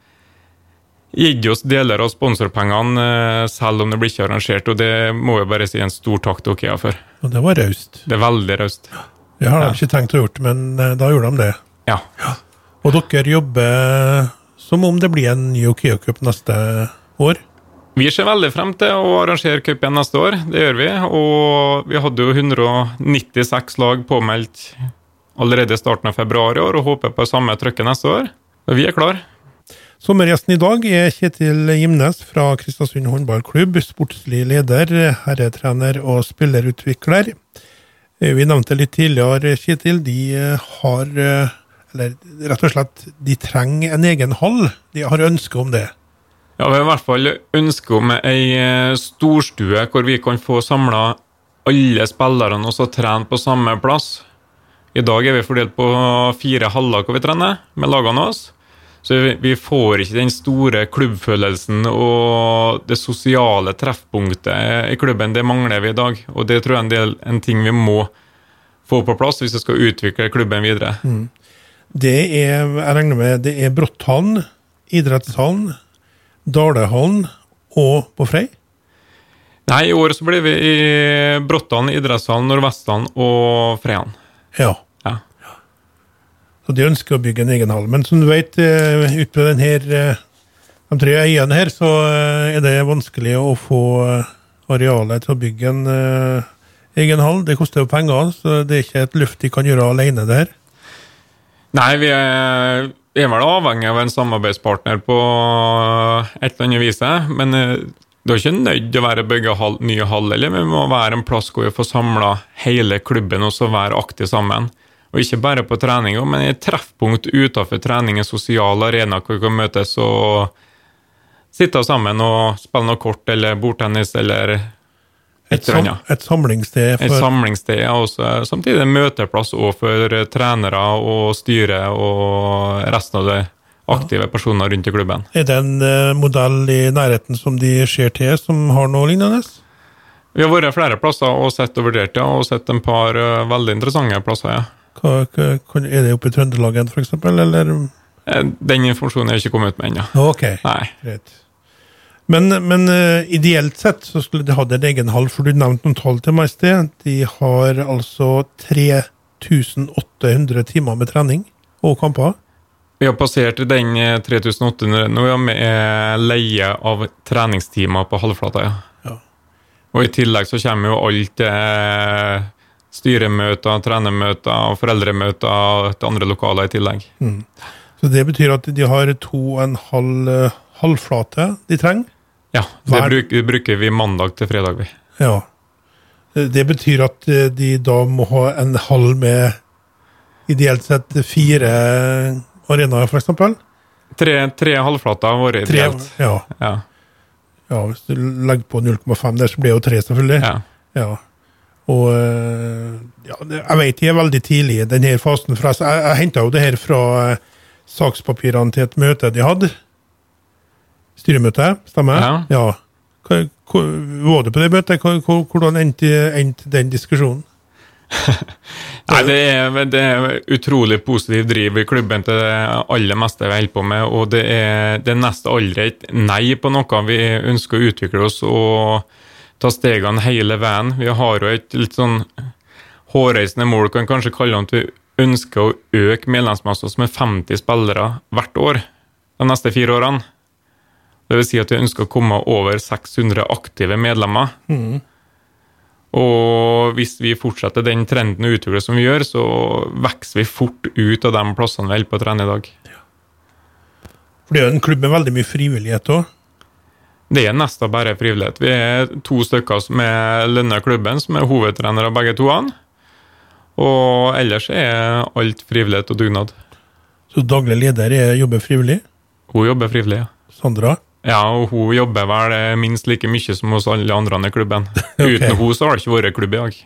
gitt 1.13 1.45
oss 1.53 1.61
deler 1.69 2.01
av 2.01 2.09
sponsorpengene, 2.09 3.45
selv 3.53 3.85
om 3.85 3.93
det 3.93 3.99
blir 4.01 4.09
ikke 4.09 4.25
arrangert. 4.25 4.71
Og 4.73 4.79
det 4.81 4.95
må 5.13 5.37
jeg 5.43 5.51
bare 5.51 5.67
si 5.69 5.83
en 5.85 5.93
stor 5.93 6.23
takk 6.25 6.41
til 6.41 6.55
Okea 6.55 6.79
for. 6.81 6.97
Og 7.21 7.35
det 7.35 7.43
var 7.45 7.61
raust. 7.61 8.01
Det 8.07 8.17
er 8.17 8.23
veldig 8.25 8.57
raust. 8.63 8.89
Det 9.43 9.53
har 9.53 9.67
de 9.67 9.69
ja. 9.69 9.77
ikke 9.77 9.91
tenkt 9.93 10.17
å 10.17 10.23
gjøre, 10.23 10.47
men 10.49 10.65
da 10.81 11.13
gjorde 11.13 11.35
de 11.35 11.43
det. 11.43 11.51
Ja. 11.91 11.99
ja. 12.23 12.33
Og 12.83 12.97
dere 12.97 13.37
jobber 13.37 14.31
som 14.59 14.83
om 14.85 14.99
det 14.99 15.11
blir 15.13 15.31
en 15.33 15.53
ny 15.53 15.67
Okio 15.71 16.01
Cup 16.03 16.21
neste 16.27 16.55
år? 17.23 17.39
Vi 17.95 18.09
ser 18.09 18.25
veldig 18.25 18.49
frem 18.55 18.71
til 18.81 18.95
å 18.97 19.19
arrangere 19.21 19.61
cup 19.61 19.83
igjen 19.83 19.99
neste 19.99 20.17
år. 20.17 20.39
Det 20.49 20.63
gjør 20.63 20.79
vi. 20.79 20.87
Og 21.13 21.91
vi 21.93 22.01
hadde 22.01 22.25
jo 22.25 22.33
196 22.33 23.77
lag 23.83 24.07
påmeldt 24.09 24.71
allerede 25.37 25.77
i 25.77 25.81
starten 25.81 26.09
av 26.09 26.17
februar 26.17 26.57
i 26.57 26.63
år, 26.65 26.79
og 26.81 26.89
håper 26.89 27.13
på 27.13 27.27
samme 27.29 27.53
trykket 27.61 27.85
neste 27.85 28.09
år. 28.09 28.33
Vi 28.73 28.87
er 28.89 28.97
klar. 28.97 29.21
Sommergjesten 30.03 30.57
i 30.57 30.61
dag 30.61 30.87
er 30.89 31.13
Kjetil 31.13 31.69
Gimnes 31.77 32.25
fra 32.27 32.49
Kristiansund 32.59 33.13
håndballklubb. 33.13 33.77
Sportslig 33.85 34.47
leder, 34.49 34.89
herretrener 35.27 36.01
og 36.01 36.25
spillerutvikler. 36.27 37.35
Vi 38.23 38.47
nevnte 38.49 38.79
litt 38.79 38.97
tidligere, 38.97 39.53
Kjetil, 39.61 40.01
de 40.07 40.19
har 40.81 41.13
eller 41.95 42.15
rett 42.51 42.65
og 42.65 42.73
slett, 42.75 43.05
de 43.19 43.37
trenger 43.41 43.95
en 43.97 44.07
egen 44.09 44.33
hall. 44.41 44.71
De 44.97 45.05
har 45.09 45.27
ønske 45.29 45.59
om 45.61 45.73
det. 45.75 45.89
Ja, 46.59 46.69
vi 46.69 46.77
har 46.77 46.85
i 46.85 46.89
hvert 46.91 47.07
fall 47.07 47.31
ønske 47.59 47.95
om 47.97 48.13
ei 48.19 48.53
eh, 48.55 48.95
storstue 49.01 49.87
hvor 49.91 50.05
vi 50.07 50.19
kan 50.23 50.39
få 50.39 50.61
samla 50.63 51.05
alle 51.69 52.07
spillerne 52.11 52.69
og 52.69 52.75
så 52.77 52.89
trene 52.93 53.29
på 53.29 53.41
samme 53.41 53.77
plass. 53.83 54.23
I 54.95 55.05
dag 55.07 55.27
er 55.27 55.39
vi 55.39 55.47
fordelt 55.47 55.73
på 55.77 55.87
fire 56.39 56.69
haller 56.75 57.07
hvor 57.07 57.17
vi 57.17 57.23
trener 57.25 57.63
med 57.75 57.91
lagene 57.93 58.27
våre. 58.27 58.59
Så 59.03 59.17
vi 59.43 59.57
får 59.59 60.05
ikke 60.05 60.15
den 60.21 60.31
store 60.31 60.85
klubbfølelsen 60.87 61.89
og 61.91 62.85
det 62.87 63.01
sosiale 63.01 63.75
treffpunktet 63.75 64.93
i 64.93 64.99
klubben. 65.01 65.35
Det 65.35 65.43
mangler 65.43 65.83
vi 65.83 65.91
i 65.91 65.97
dag, 65.99 66.21
og 66.31 66.47
det 66.47 66.61
tror 66.63 66.77
jeg 66.77 66.79
er 66.79 66.85
en, 66.85 66.93
del, 66.93 67.15
en 67.27 67.41
ting 67.43 67.65
vi 67.67 67.73
må 67.75 68.05
få 68.87 69.01
på 69.03 69.17
plass 69.19 69.43
hvis 69.43 69.57
vi 69.57 69.63
skal 69.65 69.83
utvikle 69.89 70.31
klubben 70.31 70.63
videre. 70.63 70.95
Mm. 71.03 71.25
Det 71.93 72.19
er, 72.41 72.65
jeg 72.65 72.97
regner 72.97 73.19
med, 73.19 73.43
det 73.45 73.53
er 73.61 73.73
Brotthallen, 73.77 74.41
idrettshallen, 74.93 75.75
Dalehallen 76.49 77.27
og 77.77 78.09
på 78.17 78.27
Frei? 78.29 78.47
Nei, 79.71 79.83
i 79.91 79.95
år 79.95 80.15
så 80.17 80.25
blir 80.27 80.43
vi 80.45 80.53
i 80.57 80.73
Brotthallen, 81.49 81.93
idrettshallen, 81.93 82.49
Nordvesthallen 82.51 83.11
og 83.13 83.79
Freihallen. 83.85 84.15
Ja. 84.59 84.73
ja. 85.07 85.19
Så 86.67 86.75
de 86.77 86.89
ønsker 86.89 87.17
å 87.17 87.23
bygge 87.23 87.45
en 87.45 87.53
egen 87.55 87.73
hall. 87.73 87.87
Men 87.93 88.07
som 88.09 88.21
du 88.21 88.27
vet, 88.31 88.57
eh, 88.59 89.05
ute 89.13 89.31
på 89.33 89.47
denne, 89.47 89.69
eh, 89.77 90.25
de 90.93 90.99
tre 91.01 91.19
øyene 91.23 91.61
her, 91.61 91.71
så 91.73 91.93
eh, 92.09 92.57
er 92.57 92.65
det 92.65 92.75
vanskelig 92.89 93.37
å 93.39 93.53
få 93.57 93.83
arealet 94.73 95.25
til 95.25 95.35
å 95.35 95.41
bygge 95.45 95.71
en 95.71 95.85
egen 96.97 97.23
hall. 97.23 97.45
Det 97.45 97.59
koster 97.61 97.85
jo 97.85 97.91
penger, 97.93 98.33
så 98.33 98.63
det 98.65 98.79
er 98.79 98.85
ikke 98.87 99.07
et 99.07 99.21
løft 99.21 99.45
de 99.45 99.53
kan 99.53 99.69
gjøre 99.69 99.93
alene, 99.93 100.27
det 100.29 100.43
her. 100.43 100.53
Nei, 101.73 101.93
vi 101.97 102.09
er, 102.13 102.91
er 103.17 103.29
vel 103.33 103.45
avhengig 103.47 103.89
av 103.89 104.01
en 104.03 104.13
samarbeidspartner 104.13 105.01
på 105.07 105.19
et 106.41 106.51
eller 106.51 106.67
annet 106.67 106.83
vis. 106.83 107.01
Men 107.33 107.57
eh, 107.57 107.77
det 108.23 108.35
er 108.35 108.43
ikke 108.43 108.55
nødt 108.59 108.91
til 108.93 109.01
å 109.01 109.07
være 109.07 109.25
bygge 109.27 109.57
hall, 109.59 109.79
nye 109.81 110.07
hall, 110.07 110.29
eller 110.37 110.53
vi 110.53 110.65
må 110.69 110.85
være 110.93 111.19
en 111.19 111.25
plass 111.27 111.49
hvor 111.51 111.67
vi 111.67 111.75
får 111.75 111.89
samla 111.89 112.35
hele 112.67 113.01
klubben 113.01 113.43
og 113.43 113.55
så 113.57 113.71
være 113.73 113.99
aktive 113.99 114.29
sammen. 114.31 114.69
Og 115.13 115.21
ikke 115.21 115.41
bare 115.45 115.65
på 115.69 115.77
trening, 115.81 116.17
men 116.29 116.45
et 116.47 116.61
treffpunkt 116.65 117.27
utenfor 117.33 117.81
trening, 117.83 118.21
en 118.21 118.29
sosial 118.29 118.85
arena 118.87 119.19
hvor 119.21 119.37
vi 119.37 119.43
kan 119.43 119.57
møtes 119.57 119.97
og 120.01 120.53
sitte 121.53 121.83
sammen 121.85 122.21
og 122.25 122.61
spille 122.61 122.89
noe 122.89 123.01
kort 123.01 123.29
eller 123.33 123.59
bordtennis 123.61 124.15
eller 124.17 124.55
et, 125.55 125.65
sam, 125.67 125.89
et 126.11 126.25
samlingssted? 126.25 126.99
For... 126.99 127.07
Et 127.07 127.23
samlingssted, 127.23 127.81
ja. 127.85 127.95
Også, 127.95 128.29
samtidig 128.49 128.83
en 128.85 128.95
møteplass 128.95 129.55
for 129.79 130.17
trenere 130.33 130.85
og 131.01 131.35
styre 131.39 131.85
og 131.93 132.83
resten 132.95 133.23
av 133.23 133.31
de 133.31 133.41
aktive 133.93 134.29
personer 134.33 134.71
rundt 134.71 134.87
i 134.87 134.93
klubben. 134.95 135.25
Er 135.33 135.47
det 135.49 135.57
en 135.59 135.75
uh, 135.83 136.13
modell 136.17 136.63
i 136.71 136.83
nærheten 136.95 137.37
som 137.39 137.59
de 137.61 137.81
ser 137.91 138.13
til, 138.17 138.37
som 138.39 138.71
har 138.77 138.89
noe 138.91 139.11
lignende? 139.11 139.43
Vi 140.33 140.45
har 140.45 140.53
vært 140.53 140.73
flere 140.77 140.97
plasser 141.01 141.29
og 141.29 141.53
sett 141.53 141.77
og 141.77 141.91
vurdert, 141.91 142.17
ja, 142.17 142.25
og 142.25 142.47
sett 142.49 142.71
en 142.73 142.81
par 142.85 143.19
uh, 143.19 143.43
veldig 143.51 143.77
interessante 143.81 144.23
plasser. 144.25 144.55
ja. 144.55 144.63
Hva, 145.01 145.23
hva, 145.35 145.81
er 145.83 146.05
det 146.07 146.13
oppe 146.15 146.29
i 146.29 146.35
Trøndelagen, 146.35 146.91
f.eks., 146.93 147.15
eller? 147.17 147.71
Eh, 148.29 148.43
den 148.61 148.85
informasjonen 148.91 149.33
er 149.33 149.41
ikke 149.41 149.55
kommet 149.55 149.75
ut 149.75 149.81
med 149.81 149.93
ennå. 149.93 150.05
Ok, 150.29 150.45
Nei. 150.63 150.83
greit. 151.03 151.39
Men, 152.27 152.49
men 152.69 152.89
uh, 152.89 153.35
ideelt 153.35 153.77
sett 153.77 154.05
så 154.05 154.23
skulle 154.23 154.45
de 154.47 154.53
hatt 154.57 154.73
en 154.73 154.85
egen 154.85 155.09
hall, 155.13 155.29
for 155.33 155.43
du 155.45 155.53
nevnte 155.53 155.89
noen 155.89 155.99
tall 155.99 156.21
til 156.23 156.33
meg 156.37 156.45
i 156.49 156.53
sted. 156.53 156.89
De 157.03 157.17
har 157.29 157.71
altså 157.83 158.45
3800 158.69 160.65
timer 160.71 160.95
med 161.01 161.09
trening 161.11 161.43
og 161.83 161.99
kamper. 162.01 162.33
Vi 163.03 163.07
har 163.09 163.17
passert 163.19 163.59
den 163.67 163.97
3800 164.23 165.09
nå 165.11 165.27
ja, 165.27 165.37
med 165.37 166.21
leie 166.23 166.69
av 166.71 167.07
treningstimer 167.27 168.05
på 168.07 168.21
halvflata. 168.23 168.63
Ja. 168.63 168.73
Ja. 169.09 169.17
Og 169.91 170.07
i 170.07 170.13
tillegg 170.15 170.47
så 170.47 170.61
kommer 170.63 170.93
jo 170.93 171.01
alt 171.09 171.43
eh, 171.43 172.37
styremøter, 172.95 173.83
trenermøter 173.83 174.71
og 174.71 174.79
foreldremøter 174.79 175.97
til 175.97 176.13
andre 176.13 176.29
lokaler 176.31 176.71
i 176.71 176.73
tillegg. 176.77 177.01
Så 177.99 178.11
det 178.13 178.23
betyr 178.31 178.55
at 178.55 178.71
de 178.71 178.87
har 178.87 179.11
to 179.23 179.43
og 179.57 179.65
en 179.67 179.77
halv 179.91 180.31
eh, 180.31 180.62
halvflate 180.83 181.47
de 181.71 181.79
trenger. 181.81 182.09
Ja, 182.53 182.63
det 182.85 182.93
Hver- 182.93 183.47
bruker, 183.49 183.77
vi 183.81 183.91
mandag 183.91 184.35
til 184.37 184.47
fredag, 184.51 184.77
vi. 184.83 184.89
Ja. 185.23 185.39
Det 186.35 186.65
betyr 186.69 187.03
at 187.05 187.29
eh, 187.29 187.49
de 187.53 187.75
da 187.79 188.03
må 188.09 188.25
ha 188.31 188.47
en 188.61 188.75
halv 188.89 189.17
med 189.21 189.53
ideelt 190.53 190.85
sett 190.85 191.13
fire 191.29 191.71
arenaer, 192.73 193.09
for 193.09 193.21
eksempel. 193.21 193.55
Tre, 194.21 194.35
tre 194.59 194.75
halvflater 194.85 195.33
har 195.33 195.41
vært 195.47 195.69
Tre, 195.69 195.77
ideelt. 195.79 196.09
ja, 196.21 196.33
Ja, 196.61 196.73
ja, 197.73 197.83
hvis 197.89 198.03
du 198.09 198.15
legger 198.45 198.67
på 198.69 198.83
0,5 198.85 199.39
der, 199.41 199.49
så 199.49 199.61
blir 199.61 199.73
det 199.73 199.77
jo 199.79 199.85
tre, 199.91 200.03
selvfølgelig. 200.05 200.41
ja. 200.45 200.57
Ja. 200.95 201.11
Og 201.89 202.11
eh, 202.15 202.99
ja, 203.27 203.37
jeg 203.49 203.79
vet 203.81 203.97
de 204.03 204.09
er 204.13 204.15
veldig 204.15 204.41
tidlig 204.45 204.75
i 204.83 204.85
denne 204.87 205.15
fasen. 205.19 205.57
For 205.57 205.71
jeg, 205.73 205.81
jeg, 205.81 206.03
jeg 206.05 206.19
henta 206.21 206.45
jo 206.45 206.51
det 206.53 206.61
her 206.63 206.77
fra 206.79 206.99
eh, 207.33 207.41
sakspapirene 207.89 208.71
til 208.77 208.85
et 208.85 208.95
møte 209.01 209.31
de 209.35 209.43
hadde. 209.43 209.71
Styremøte, 211.19 211.75
stemmer? 211.91 212.45
Ja. 212.51 212.67
Hva, 213.29 213.45
hva, 213.71 213.83
var 214.27 214.45
du 214.45 214.53
på 214.53 214.63
det 214.63 214.71
møtet? 214.73 215.03
Hva, 215.03 215.39
hvordan 215.49 215.79
endte, 215.81 216.13
endte 216.39 216.71
den 216.73 216.93
diskusjonen? 216.93 217.45
Nei, 219.09 219.21
det 219.25 219.37
er, 219.49 219.77
det 219.89 220.01
er 220.01 220.27
utrolig 220.53 220.99
positiv 221.05 221.47
driv 221.49 221.79
i 221.81 221.87
klubben 221.89 222.25
til 222.27 222.37
det 222.39 222.57
aller 222.93 223.19
meste 223.19 223.47
vi 223.47 223.57
holder 223.57 223.73
på 223.73 223.85
med, 223.89 224.05
og 224.05 224.33
det 224.35 224.43
er, 224.45 224.99
det 225.05 225.15
er 225.15 225.21
nesten 225.21 225.53
aldri 225.53 225.87
et 225.89 226.05
nei 226.13 226.55
på 226.61 226.73
noe. 226.73 227.05
Vi 227.09 227.21
ønsker 227.53 227.79
å 227.79 227.93
utvikle 227.93 228.27
oss 228.29 228.43
og 228.47 229.07
ta 229.63 229.71
stegene 229.73 230.25
hele 230.25 230.59
veien. 230.61 230.95
Vi 230.99 231.09
har 231.09 231.45
jo 231.45 231.53
et 231.53 231.79
litt 231.79 231.97
sånn 231.97 232.21
hårreisende 233.13 233.69
mål, 233.69 233.91
kan 233.93 234.09
kanskje 234.09 234.35
kalle 234.35 234.61
det 234.61 234.67
at 234.67 234.77
vi 234.77 235.23
ønsker 235.23 235.63
å 235.63 235.75
øke 236.13 236.31
medlemsmassen 236.33 236.93
med 237.01 237.13
50 237.13 237.61
spillere 237.61 238.09
hvert 238.33 238.61
år 238.61 238.81
de 238.83 239.49
neste 239.49 239.73
fire 239.75 239.99
årene. 239.99 240.25
Vil 241.33 241.47
si 241.49 241.61
at 241.63 241.73
vi 241.73 241.81
ønsker 241.81 242.05
å 242.05 242.11
komme 242.13 242.43
over 242.51 242.77
600 242.83 243.47
aktive 243.55 243.97
medlemmer. 243.97 244.53
Og 246.13 246.93
hvis 246.99 247.17
vi 247.25 247.33
fortsetter 247.39 247.85
den 247.87 248.05
trenden 248.05 248.45
og 248.45 248.59
utvikler 248.59 248.85
som 248.85 248.99
vi 249.01 249.07
gjør, 249.07 249.25
så 249.25 249.43
vokser 250.05 250.43
vi 250.43 250.45
fort 250.45 250.91
ut 250.93 251.25
av 251.25 251.33
de 251.39 251.45
plassene 251.57 251.89
vi 251.89 251.95
holder 251.97 252.11
på 252.11 252.19
å 252.19 252.23
trene 252.23 252.45
i 252.45 252.51
dag. 252.51 252.69
For 254.45 254.53
det 254.53 254.61
er 254.61 254.67
jo 254.67 254.75
en 254.75 254.85
klubb 254.85 255.01
med 255.01 255.15
veldig 255.15 255.33
mye 255.39 255.49
frivillighet 255.49 256.11
òg. 256.13 256.27
Det 257.33 257.47
er 257.49 257.55
nesten 257.57 257.89
bare 257.89 258.13
frivillighet. 258.21 258.59
Vi 258.61 258.69
er 258.69 259.09
to 259.25 259.39
stykker 259.41 259.81
som 259.81 260.03
er 260.05 260.51
lønna 260.51 260.83
klubben, 260.85 261.21
som 261.23 261.39
er 261.41 261.49
hovedtrenere 261.49 262.13
begge 262.13 262.35
to. 262.37 262.51
Og 263.81 264.37
ellers 264.37 264.69
er 264.69 265.25
alt 265.25 265.65
frivillighet 265.65 266.13
og 266.13 266.21
dugnad. 266.21 266.53
Så 267.33 267.41
daglig 267.41 267.79
leder 267.87 268.13
er, 268.13 268.35
jobber 268.37 268.61
frivillig. 268.61 268.99
Hun 269.55 269.65
jobber 269.71 269.89
frivillig, 269.89 270.21
ja. 270.27 270.29
Sandra. 270.53 270.99
Ja, 271.23 271.43
og 271.55 271.71
hun 271.71 271.93
jobber 271.95 272.27
vel 272.27 272.55
eh, 272.57 272.73
minst 272.79 273.07
like 273.07 273.31
mye 273.31 273.55
som 273.55 273.75
hos 273.77 273.87
alle 273.91 274.15
andre 274.15 274.41
i 274.49 274.55
klubben. 274.55 274.89
okay. 275.21 275.39
Uten 275.39 275.57
hun 275.59 275.75
så 275.77 275.87
har 275.87 275.97
det 275.97 276.05
ikke 276.05 276.17
vært 276.17 276.37
klubb 276.39 276.57
i 276.57 276.63
dag. 276.63 276.79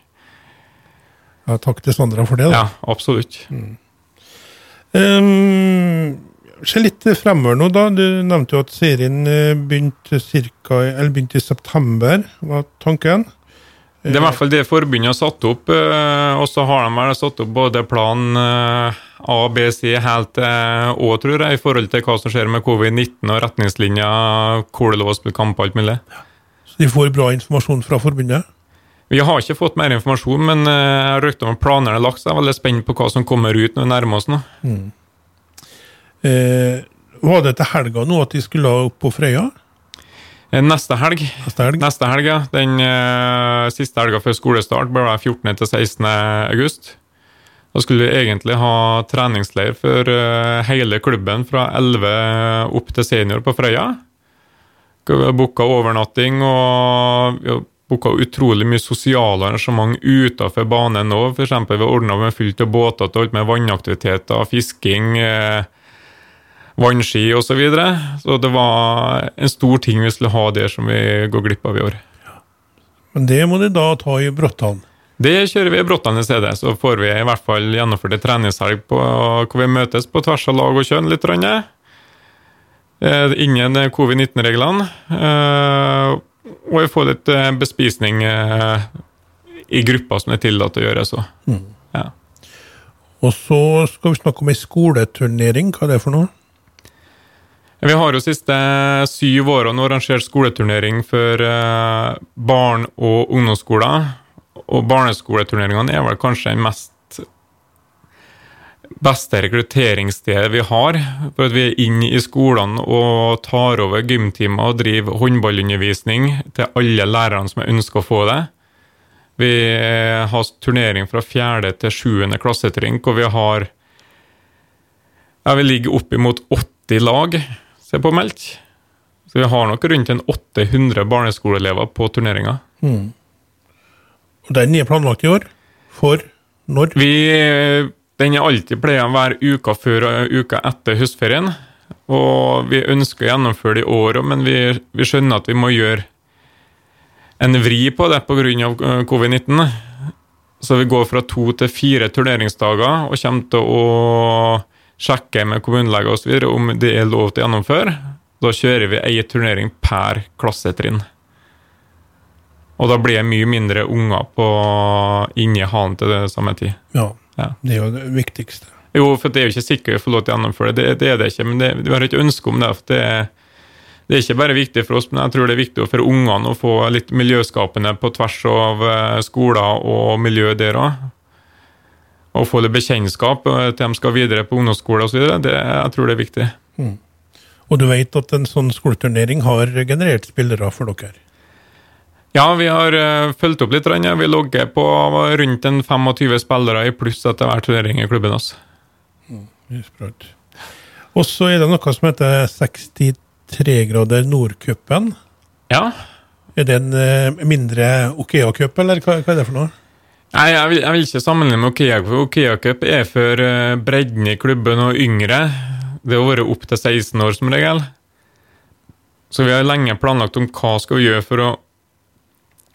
Ja, 1.47 1.59
takk 1.63 1.81
til 1.85 1.95
Sandra 1.95 2.27
for 2.27 2.41
det. 2.41 2.51
da. 2.51 2.65
Ja, 2.65 2.91
absolutt. 2.91 3.39
Um, 4.97 6.19
se 6.67 6.83
litt 6.83 7.07
fremover 7.21 7.57
nå, 7.59 7.71
da. 7.73 7.87
Du 7.95 8.03
nevnte 8.27 8.59
jo 8.59 8.65
at 8.65 8.75
serien 8.75 9.23
eh, 9.31 9.55
begynte, 9.57 10.21
cirka, 10.21 10.83
eller 10.91 11.13
begynte 11.15 11.39
i 11.41 11.45
september, 11.45 12.27
var 12.45 12.67
tanken. 12.83 13.29
Det 14.07 14.15
er 14.15 14.21
i 14.21 14.23
hvert 14.23 14.39
fall 14.39 14.51
det 14.53 14.63
forbundet 14.69 15.11
har 15.11 15.17
satt 15.19 15.45
opp, 15.49 15.71
eh, 15.73 16.39
og 16.39 16.47
så 16.47 16.63
har 16.69 16.85
de 16.87 16.95
vel 16.95 17.15
satt 17.19 17.41
opp 17.43 17.49
både 17.57 17.83
plan 17.91 18.39
eh, 18.39 19.01
A, 19.27 19.39
B, 19.51 19.65
C 19.75 19.97
helt 19.99 20.31
til 20.37 20.93
Å, 20.95 21.09
tror 21.23 21.43
jeg, 21.43 21.57
i 21.57 21.61
forhold 21.63 21.91
til 21.91 22.05
hva 22.07 22.15
som 22.23 22.31
skjer 22.31 22.51
med 22.53 22.63
covid-19 22.67 23.33
og 23.35 23.41
retningslinjer, 23.43 24.67
hvor 24.71 24.93
det 24.93 24.99
er 24.99 25.03
lov 25.03 25.11
å 25.11 25.17
spille 25.19 25.35
kamp 25.35 25.59
og 25.59 25.67
alt 25.67 25.79
mulig. 25.81 25.97
Så 26.71 26.79
de 26.85 26.91
får 26.93 27.11
bra 27.17 27.33
informasjon 27.35 27.83
fra 27.87 27.99
forbundet. 28.03 28.47
Vi 29.11 29.19
har 29.23 29.43
ikke 29.43 29.59
fått 29.59 29.77
mer 29.79 29.95
informasjon, 29.95 30.47
men 30.53 30.67
eh, 30.71 30.77
jeg 30.77 31.11
har 31.17 31.27
rykte 31.27 31.51
om 31.51 31.59
planene 31.59 31.99
er 31.99 32.07
lagt, 32.07 32.23
så 32.23 32.31
jeg 32.31 32.37
er 32.37 32.41
veldig 32.45 32.57
spent 32.61 32.87
på 32.87 32.95
hva 32.99 33.11
som 33.11 33.27
kommer 33.27 33.59
ut 33.59 33.75
når 33.75 33.89
vi 33.89 33.91
nærmer 33.97 34.23
oss 34.23 34.31
nå. 34.31 34.41
Eh, 36.27 36.83
var 37.27 37.43
det 37.43 37.57
til 37.59 37.71
helga 37.75 38.07
nå 38.07 38.23
at 38.23 38.35
de 38.35 38.43
skulle 38.45 38.71
opp 38.87 38.99
på 39.03 39.11
Frøya? 39.15 39.49
Eh, 40.57 40.65
Neste 40.65 40.97
helg 40.97 41.21
Neste 41.45 41.67
helg? 41.67 41.81
Neste 41.83 42.09
helg, 42.09 42.29
ja. 42.31 42.39
Den 42.55 42.79
uh, 42.81 43.69
siste 43.75 44.01
helga 44.01 44.23
før 44.25 44.37
skolestart 44.37 44.93
blir 44.93 45.05
det 45.09 45.19
14. 45.21 45.53
til 45.61 45.69
16. 45.69 46.09
august. 46.55 46.97
Da 47.77 47.83
skulle 47.85 48.07
vi 48.07 48.23
egentlig 48.23 48.57
ha 48.57 49.05
treningsleir 49.11 49.77
for 49.77 50.09
uh, 50.09 50.65
hele 50.65 51.01
klubben 51.05 51.45
fra 51.49 51.69
11 51.77 52.73
opp 52.79 52.93
til 52.97 53.05
senior 53.05 53.45
på 53.45 53.53
Frøya. 53.59 53.89
Vi 55.07 55.23
har 55.23 55.37
booka 55.39 55.63
overnatting 55.71 56.41
og 56.43 57.43
vi 57.43 57.53
har 57.53 57.61
booka 57.87 58.11
utrolig 58.19 58.67
mye 58.67 58.83
sosiale 58.83 59.47
arrangement 59.47 60.01
utenfor 60.03 60.67
banen. 60.67 61.13
For 61.37 61.45
eksempel, 61.45 61.79
vi 61.79 61.87
har 61.87 61.99
ordna 62.01 62.17
med 62.19 62.35
fullt 62.35 62.65
av 62.65 62.73
båter 62.75 63.13
til 63.13 63.27
alt 63.27 63.37
med 63.37 63.47
vannaktiviteter, 63.47 64.49
fisking. 64.51 65.13
Eh, 65.21 65.69
vannski 66.77 67.29
osv. 67.35 67.47
Så, 67.49 67.55
videre. 67.59 67.87
så 68.23 68.37
det 68.39 68.51
var 68.53 69.31
en 69.37 69.49
stor 69.53 69.79
ting 69.79 70.03
vi 70.05 70.11
skulle 70.13 70.31
ha 70.35 70.51
der 70.51 70.69
som 70.73 70.87
vi 70.91 71.01
går 71.33 71.47
glipp 71.49 71.67
av 71.67 71.79
i 71.79 71.85
år. 71.87 71.97
Men 73.17 73.27
det 73.31 73.41
må 73.49 73.57
de 73.63 73.71
da 73.73 73.95
ta 73.97 74.19
i 74.21 74.29
Bråttan. 74.31 74.83
Det 75.17 75.47
kjører 75.49 75.73
vi 75.73 75.79
i 75.81 75.87
Bråttan 75.89 76.19
i 76.21 76.25
stedet, 76.27 76.53
så 76.61 76.75
får 76.77 77.01
vi 77.01 77.09
i 77.09 77.25
hvert 77.25 77.45
fall 77.47 77.71
gjennomført 77.73 78.13
en 78.19 78.21
treningshelg 78.21 78.83
hvor 78.91 79.57
vi 79.63 79.69
møtes 79.73 80.05
på 80.13 80.21
tvers 80.27 80.45
av 80.53 80.59
lag 80.59 80.77
og 80.77 80.85
kjønn 80.85 81.09
litt. 81.09 81.25
Eh, 83.01 83.33
Ingen 83.47 83.79
covid-19-reglene. 83.97 84.89
eh, 85.17 86.19
Og 86.69 86.81
vi 86.83 86.89
får 86.93 87.09
litt 87.09 87.29
eh, 87.33 87.51
bespisning 87.57 88.21
i 88.23 89.83
gruppa 89.83 90.21
som 90.21 90.31
det 90.33 90.37
er 90.39 90.45
tillatt 90.51 90.77
å 90.77 90.85
gjøre. 90.85 91.05
så. 91.09 91.25
Ja. 91.97 92.11
Og 93.25 93.33
så 93.33 93.87
skal 93.89 94.13
vi 94.13 94.21
snakke 94.21 94.45
om 94.45 94.53
ei 94.53 94.55
skoleturnering. 94.61 95.73
Hva 95.73 95.89
er 95.89 95.95
det 95.97 96.03
for 96.05 96.13
noe? 96.13 96.29
Vi 97.81 97.93
har 97.93 98.17
jo 98.17 98.23
siste 98.25 98.57
syv 99.11 99.51
årene 99.53 99.85
arrangert 99.85 100.25
skoleturnering 100.25 101.03
for 101.05 101.43
eh, 101.45 102.15
barn- 102.35 102.87
og 102.97 103.33
ungdomsskoler. 103.37 104.07
Og 104.67 104.87
barneskoleturneringene 104.89 105.93
er 105.93 106.05
vel 106.07 106.17
kanskje 106.21 106.55
den 106.55 106.65
mest 106.65 106.93
beste 109.03 109.43
rekrutteringsstedet 109.45 110.49
vi 110.55 110.63
har. 110.65 110.99
For 111.37 111.47
at 111.47 111.55
vi 111.55 111.67
er 111.67 111.81
inne 111.85 112.09
i 112.09 112.23
skolene 112.23 112.81
og 112.81 113.43
tar 113.45 113.83
over 113.85 114.05
gymtimer 114.09 114.73
og 114.73 114.81
driver 114.81 115.21
håndballundervisning 115.21 116.31
til 116.57 116.71
alle 116.81 117.09
lærerne 117.11 117.53
som 117.53 117.67
ønsker 117.67 118.01
å 118.01 118.07
få 118.07 118.23
det. 118.31 118.41
Vi 119.37 119.53
har 120.33 120.51
turnering 120.65 121.05
fra 121.11 121.21
fjerde 121.21 121.75
til 121.77 121.93
sjuende 121.93 122.41
klassetrinn, 122.41 123.03
hvor 123.05 123.19
vi 123.19 123.29
har 123.29 123.69
ja, 125.45 125.55
Vi 125.55 125.63
ligger 125.63 125.95
oppimot 125.95 126.41
80 126.49 127.05
lag 127.05 127.37
som 127.97 128.01
er 128.01 128.11
påmeldt. 128.11 128.59
Så 129.27 129.39
vi 129.41 129.49
har 129.49 129.67
nok 129.67 129.85
rundt 129.85 130.11
en 130.11 130.21
800 130.27 131.05
barneskoleelever 131.05 131.87
på 131.87 132.09
turneringa. 132.09 132.59
Og 134.47 134.55
Den 134.55 134.75
er 134.75 134.85
planlagt 134.85 135.25
i 135.25 135.29
år. 135.29 135.47
For 135.91 136.21
når? 136.69 136.93
Vi, 136.95 137.89
den 138.19 138.35
er 138.35 138.45
alltid 138.45 138.81
pleier 138.83 139.07
å 139.07 139.15
være 139.15 139.39
uka 139.41 139.75
før 139.75 140.07
og 140.07 140.31
uka 140.31 140.61
etter 140.63 140.99
høstferien. 141.01 141.51
Og 142.09 142.69
vi 142.71 142.85
ønsker 142.85 143.27
å 143.27 143.31
gjennomføre 143.33 143.81
det 143.81 143.87
i 143.87 143.91
år 143.91 144.21
òg, 144.21 144.29
men 144.29 144.45
vi, 144.47 144.79
vi 144.93 145.07
skjønner 145.07 145.41
at 145.41 145.49
vi 145.49 145.57
må 145.59 145.73
gjøre 145.73 146.05
en 147.43 147.59
vri 147.61 147.91
på 147.91 148.07
det 148.09 148.23
pga. 148.29 149.03
covid-19. 149.09 149.67
Så 150.61 150.79
vi 150.81 150.89
går 150.89 151.05
fra 151.05 151.21
to 151.23 151.51
til 151.53 151.69
fire 151.69 152.09
turneringsdager 152.09 153.11
og 153.11 153.19
kommer 153.21 153.51
til 153.51 153.61
å 153.61 153.83
sjekke 154.99 155.45
med 155.45 155.63
kommunelege 155.63 156.13
osv. 156.15 156.37
om 156.49 156.73
det 156.79 156.95
er 156.97 157.05
lov 157.09 157.31
til 157.35 157.43
å 157.43 157.47
gjennomføre. 157.47 157.97
Da 158.43 158.53
kjører 158.53 158.89
vi 158.93 159.01
ei 159.05 159.23
turnering 159.25 159.71
per 159.81 160.23
klassetrinn. 160.41 161.03
Og 162.77 162.91
da 162.93 162.99
blir 163.01 163.17
det 163.23 163.29
mye 163.29 163.47
mindre 163.49 163.87
unger 163.89 164.27
på 164.37 164.47
inni 165.41 165.65
hallen 165.65 165.97
til 165.97 166.13
det 166.13 166.27
samme 166.33 166.55
tid. 166.59 166.75
Ja, 166.97 167.13
Ja. 167.37 167.51
det 167.63 167.73
er 167.77 167.83
jo 167.85 167.91
det 167.93 168.05
viktigste. 168.15 168.67
Jo, 168.97 169.11
for 169.21 169.29
det 169.29 169.41
er 169.43 169.49
jo 169.49 169.53
ikke 169.53 169.65
sikkert 169.67 169.95
vi 169.99 170.03
får 170.05 170.13
lov 170.13 170.23
til 170.25 170.33
å 170.33 170.37
gjennomføre 170.37 170.73
det. 170.75 170.85
Det, 170.85 170.99
det 171.01 171.09
er 171.13 171.17
det 171.21 171.27
ikke, 171.33 171.45
men 171.45 171.59
det, 171.61 171.71
vi 171.85 171.93
har 171.93 172.01
ikke 172.05 172.21
ønske 172.23 172.49
om 172.49 172.61
det. 172.61 172.71
for 172.77 172.85
det, 172.89 173.29
det 174.09 174.17
er 174.17 174.23
ikke 174.23 174.39
bare 174.41 174.55
viktig 174.57 174.85
for 174.87 174.97
oss, 174.97 175.11
men 175.13 175.23
jeg 175.25 175.33
tror 175.35 175.47
det 175.47 175.57
er 175.57 175.61
viktig 175.65 175.89
for 175.91 176.01
ungene 176.05 176.53
å 176.53 176.57
få 176.57 176.73
litt 176.95 177.11
miljøskapende 177.13 177.93
på 178.01 178.13
tvers 178.17 178.39
av 178.49 178.85
eh, 178.89 179.21
skoler 179.27 179.83
og 179.85 180.21
miljø 180.21 180.55
der 180.57 180.79
òg. 180.81 180.93
Å 182.41 182.47
få 182.49 182.63
litt 182.65 182.75
bekjentskap 182.75 183.47
eh, 183.51 183.69
til 183.77 183.93
de 183.93 183.99
skal 183.99 184.15
videre 184.17 184.47
på 184.47 184.59
ungdomsskole 184.61 185.09
osv., 185.09 185.21
jeg 185.27 185.93
tror 185.95 186.09
det 186.09 186.17
er 186.17 186.23
viktig. 186.23 186.49
Mm. 186.81 186.97
Og 187.67 187.81
du 187.81 187.87
vet 187.91 188.19
at 188.19 188.35
en 188.37 188.47
sånn 188.47 188.71
skoleturnering 188.75 189.43
har 189.47 189.73
generert 189.89 190.29
spillere 190.29 190.71
for 190.75 190.93
dere? 190.93 191.19
Ja, 192.37 192.51
vi 192.55 192.67
har 192.69 192.93
uh, 192.93 193.33
fulgt 193.41 193.63
opp 193.65 193.73
litt. 193.73 193.87
Vi 193.89 194.27
logger 194.29 194.67
på 194.69 194.85
rundt 195.41 195.65
en 195.65 195.81
25 195.83 196.35
spillere 196.43 196.85
i 196.87 196.93
pluss 196.93 197.25
etter 197.25 197.49
hver 197.49 197.65
turnering 197.65 198.03
i 198.03 198.09
klubben. 198.11 198.35
Altså. 198.37 198.59
Mm, 199.33 199.47
og 201.17 201.25
så 201.25 201.49
er 201.49 201.63
det 201.63 201.71
noe 201.71 201.95
som 201.97 202.11
heter 202.11 202.45
63 202.53 203.79
grader 203.89 204.29
Nordcupen. 204.29 205.15
Ja. 205.73 205.89
Er 206.57 206.69
det 206.69 206.77
en 206.77 206.93
uh, 206.93 207.47
mindre 207.49 207.89
Okea-cup, 208.21 208.85
eller 208.85 209.01
hva, 209.01 209.19
hva, 209.23 209.33
er 209.33 209.41
det 209.41 209.49
for 209.49 209.57
noe? 209.57 209.73
Nei, 210.35 210.49
jeg 210.51 210.71
vil, 210.73 210.81
jeg 210.83 210.93
vil 210.95 211.05
ikke 211.07 211.23
sammenligne 211.23 211.61
med 211.63 211.71
Okea. 211.71 212.01
Okea 212.25 212.57
Cup 212.63 212.83
er 212.85 213.05
for 213.09 213.41
uh, 213.41 213.77
bredden 213.79 214.27
i 214.27 214.39
klubben 214.41 214.83
og 214.83 214.99
yngre. 214.99 215.45
Det 216.03 216.19
har 216.19 216.27
vært 216.27 216.47
opp 216.47 216.67
til 216.67 216.81
16 216.81 217.23
år 217.23 217.37
som 217.37 217.53
regel. 217.53 217.83
Så 219.31 219.47
vi 219.47 219.55
har 219.55 219.67
lenge 219.67 219.97
planlagt 220.01 220.39
om 220.39 220.49
hva 220.51 220.77
skal 220.83 221.01
vi 221.01 221.09
gjøre 221.09 221.25
for 221.27 221.43
å 221.43 221.51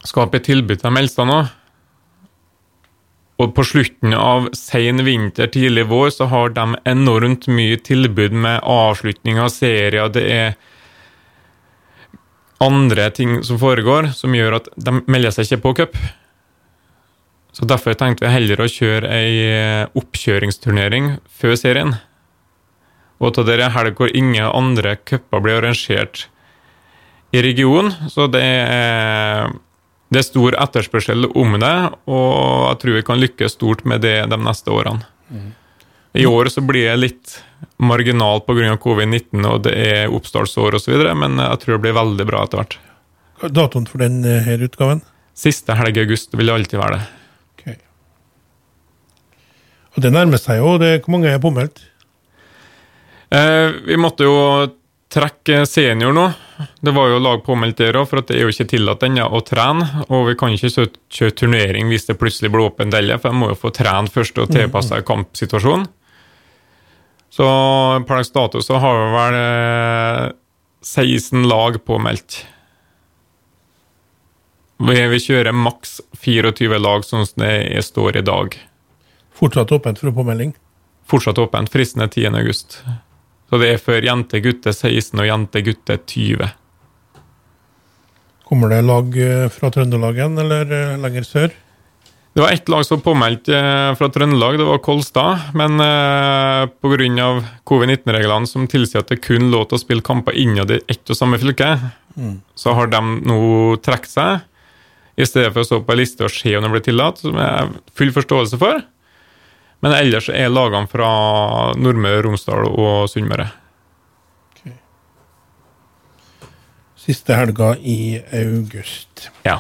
skape 0.07 0.39
et 0.39 0.47
tilbud 0.49 0.81
til 0.81 0.95
de 0.95 1.25
nå. 1.27 1.41
Og 3.41 3.53
på 3.57 3.65
slutten 3.65 4.13
av 4.13 4.51
sen 4.57 5.01
vinter, 5.05 5.49
tidlig 5.49 5.87
vår, 5.89 6.11
så 6.13 6.27
har 6.29 6.53
de 6.53 6.75
enormt 6.85 7.47
mye 7.49 7.79
tilbud 7.81 8.35
med 8.37 8.61
avslutning 8.61 9.39
av 9.41 9.49
serier. 9.53 10.11
Det 10.13 10.25
er 10.29 10.57
andre 12.61 13.09
ting 13.09 13.39
som 13.43 13.57
foregår, 13.61 14.11
som 14.13 14.35
gjør 14.37 14.59
at 14.59 14.69
de 14.77 14.99
melder 15.09 15.33
seg 15.33 15.47
ikke 15.47 15.63
på 15.63 15.73
cup. 15.81 15.97
Så 17.51 17.67
Derfor 17.67 17.97
tenkte 17.99 18.25
vi 18.25 18.31
heller 18.31 18.61
å 18.63 18.69
kjøre 18.71 19.09
ei 19.11 19.33
eh, 19.49 19.89
oppkjøringsturnering 19.99 21.17
før 21.27 21.57
serien. 21.59 21.95
Og 23.21 23.35
til 23.35 23.49
er 23.53 23.73
helg 23.75 23.99
hvor 23.99 24.13
ingen 24.15 24.47
andre 24.47 24.95
cuper 25.05 25.43
blir 25.43 25.59
arrangert 25.59 26.27
i 27.35 27.43
regionen. 27.43 27.91
Så 28.09 28.27
det 28.31 28.41
er 28.43 29.51
det 30.11 30.19
er 30.19 30.27
stor 30.27 30.55
etterspørsel 30.59 31.29
om 31.39 31.53
det, 31.61 31.75
og 32.11 32.33
jeg 32.67 32.79
tror 32.81 32.95
vi 32.97 33.03
kan 33.07 33.21
lykkes 33.21 33.53
stort 33.55 33.85
med 33.87 34.03
det 34.03 34.17
de 34.27 34.39
neste 34.43 34.73
årene. 34.75 35.05
Mm. 35.31 35.53
I 36.19 36.25
år 36.27 36.49
så 36.51 36.59
blir 36.67 36.89
det 36.89 36.97
litt 36.99 37.37
marginalt 37.79 38.43
pga. 38.43 38.75
covid-19 38.75 39.47
og 39.47 39.61
det 39.63 39.71
er 39.71 40.11
oppstartsår 40.11 40.75
osv., 40.75 40.97
men 41.15 41.39
jeg 41.39 41.61
tror 41.61 41.77
det 41.77 41.83
blir 41.85 41.95
veldig 41.95 42.27
bra 42.27 42.43
etter 42.43 42.59
hvert. 42.59 42.77
Datoen 43.55 43.87
for 43.87 44.03
denne 44.03 44.35
eh, 44.43 44.67
utgaven? 44.67 44.99
Siste 45.31 45.79
helg 45.79 45.95
i 45.95 46.03
august 46.03 46.35
vil 46.35 46.51
det 46.51 46.57
alltid 46.59 46.81
være 46.83 46.99
det. 46.99 47.20
Og 49.95 50.03
Det 50.03 50.11
nærmer 50.13 50.39
seg 50.39 50.61
jo. 50.61 50.77
Det, 50.81 51.01
hvor 51.03 51.17
mange 51.17 51.31
er 51.31 51.41
påmeldt? 51.41 51.81
Eh, 53.31 53.73
vi 53.87 53.97
måtte 53.99 54.27
jo 54.27 54.37
trekke 55.11 55.65
senior 55.67 56.13
nå. 56.15 56.25
Det 56.79 56.93
var 56.95 57.09
jo 57.09 57.19
lag 57.19 57.41
påmeldt 57.43 57.79
der 57.81 57.97
òg, 57.99 58.07
for 58.07 58.21
det 58.21 58.37
er 58.37 58.45
jo 58.45 58.51
ikke 58.53 58.69
tillatt 58.75 59.03
ennå 59.07 59.25
å 59.27 59.41
trene. 59.43 60.05
Og 60.09 60.29
vi 60.29 60.37
kan 60.39 60.53
ikke 60.55 60.87
kjøre 61.11 61.35
turnering 61.35 61.91
hvis 61.91 62.07
det 62.07 62.19
plutselig 62.21 62.51
blir 62.53 62.69
åpent 62.69 62.95
heller, 62.95 63.19
for 63.19 63.33
de 63.33 63.41
må 63.41 63.51
jo 63.51 63.59
få 63.59 63.73
trene 63.75 64.11
først 64.11 64.39
og 64.39 64.53
tilpasse 64.53 64.93
seg 64.93 65.07
kampsituasjonen. 65.07 65.89
Så 67.31 67.47
per 68.07 68.19
dags 68.19 68.33
dato 68.35 68.59
så 68.63 68.79
har 68.83 68.97
vi 68.99 69.11
vel 69.15 69.37
16 70.83 71.37
eh, 71.39 71.47
lag 71.47 71.79
påmeldt. 71.87 72.41
Vi 74.81 75.21
kjører 75.21 75.55
maks 75.55 75.99
24 76.23 76.79
lag 76.81 77.05
sånn 77.05 77.27
som 77.29 77.43
det 77.43 77.83
står 77.85 78.19
i 78.19 78.25
dag. 78.27 78.57
Fortsatt 79.41 79.71
åpent 79.73 79.99
for 79.99 80.13
påmelding? 80.13 80.53
Fortsatt 81.09 81.39
åpent. 81.41 81.71
Fristen 81.73 82.03
er 82.05 82.11
10. 82.11 82.37
august. 82.37 82.77
Så 83.49 83.59
det 83.59 83.71
er 83.73 83.81
for 83.81 84.05
jente-gutte 84.05 84.71
16 84.71 85.17
og 85.17 85.27
jente-gutte 85.27 85.97
20. 85.97 86.51
Kommer 88.47 88.71
det 88.71 88.83
lag 88.85 89.17
eh, 89.17 89.49
fra 89.51 89.71
Trøndelagen 89.73 90.37
eller 90.43 90.71
eh, 90.77 90.95
lenger 91.01 91.25
sør? 91.27 91.57
Det 92.33 92.41
var 92.41 92.53
ett 92.55 92.69
lag 92.69 92.85
som 92.85 93.01
påmeldte 93.03 93.57
eh, 93.57 93.95
fra 93.99 94.07
Trøndelag, 94.07 94.55
det 94.59 94.67
var 94.67 94.79
Kolstad. 94.83 95.51
Men 95.57 95.79
eh, 95.83 96.69
pga. 96.79 97.27
covid-19-reglene 97.67 98.47
som 98.47 98.69
tilsier 98.71 99.03
at 99.03 99.11
det 99.11 99.19
kun 99.25 99.49
lå 99.51 99.65
til 99.65 99.75
å 99.75 99.81
spille 99.81 100.05
kamper 100.05 100.37
innad 100.39 100.71
i 100.71 100.79
ett 100.87 101.11
og 101.11 101.17
samme 101.17 101.41
fylke, 101.41 101.73
mm. 102.15 102.37
så 102.55 102.77
har 102.77 102.87
de 102.93 103.01
nå 103.27 103.41
trukket 103.83 104.13
seg. 104.13 104.47
I 105.19 105.27
stedet 105.27 105.51
for 105.51 105.65
å 105.65 105.67
stå 105.67 105.81
på 105.83 105.91
ei 105.91 106.03
liste 106.05 106.23
og 106.23 106.31
se 106.31 106.55
om 106.55 106.63
det 106.63 106.71
blir 106.71 106.85
tillatt, 106.85 107.19
som 107.19 107.35
jeg 107.35 107.51
har 107.51 107.73
full 107.99 108.13
forståelse 108.15 108.61
for. 108.61 108.79
Men 109.81 109.95
ellers 109.97 110.29
er 110.29 110.51
lagene 110.53 110.89
fra 110.89 111.09
Nordmøre, 111.79 112.21
Romsdal 112.25 112.67
og 112.69 113.09
Sunnmøre. 113.09 113.47
Okay. 114.53 114.75
Siste 117.01 117.37
helga 117.37 117.73
i 117.81 118.19
august. 118.43 119.29
Ja. 119.47 119.57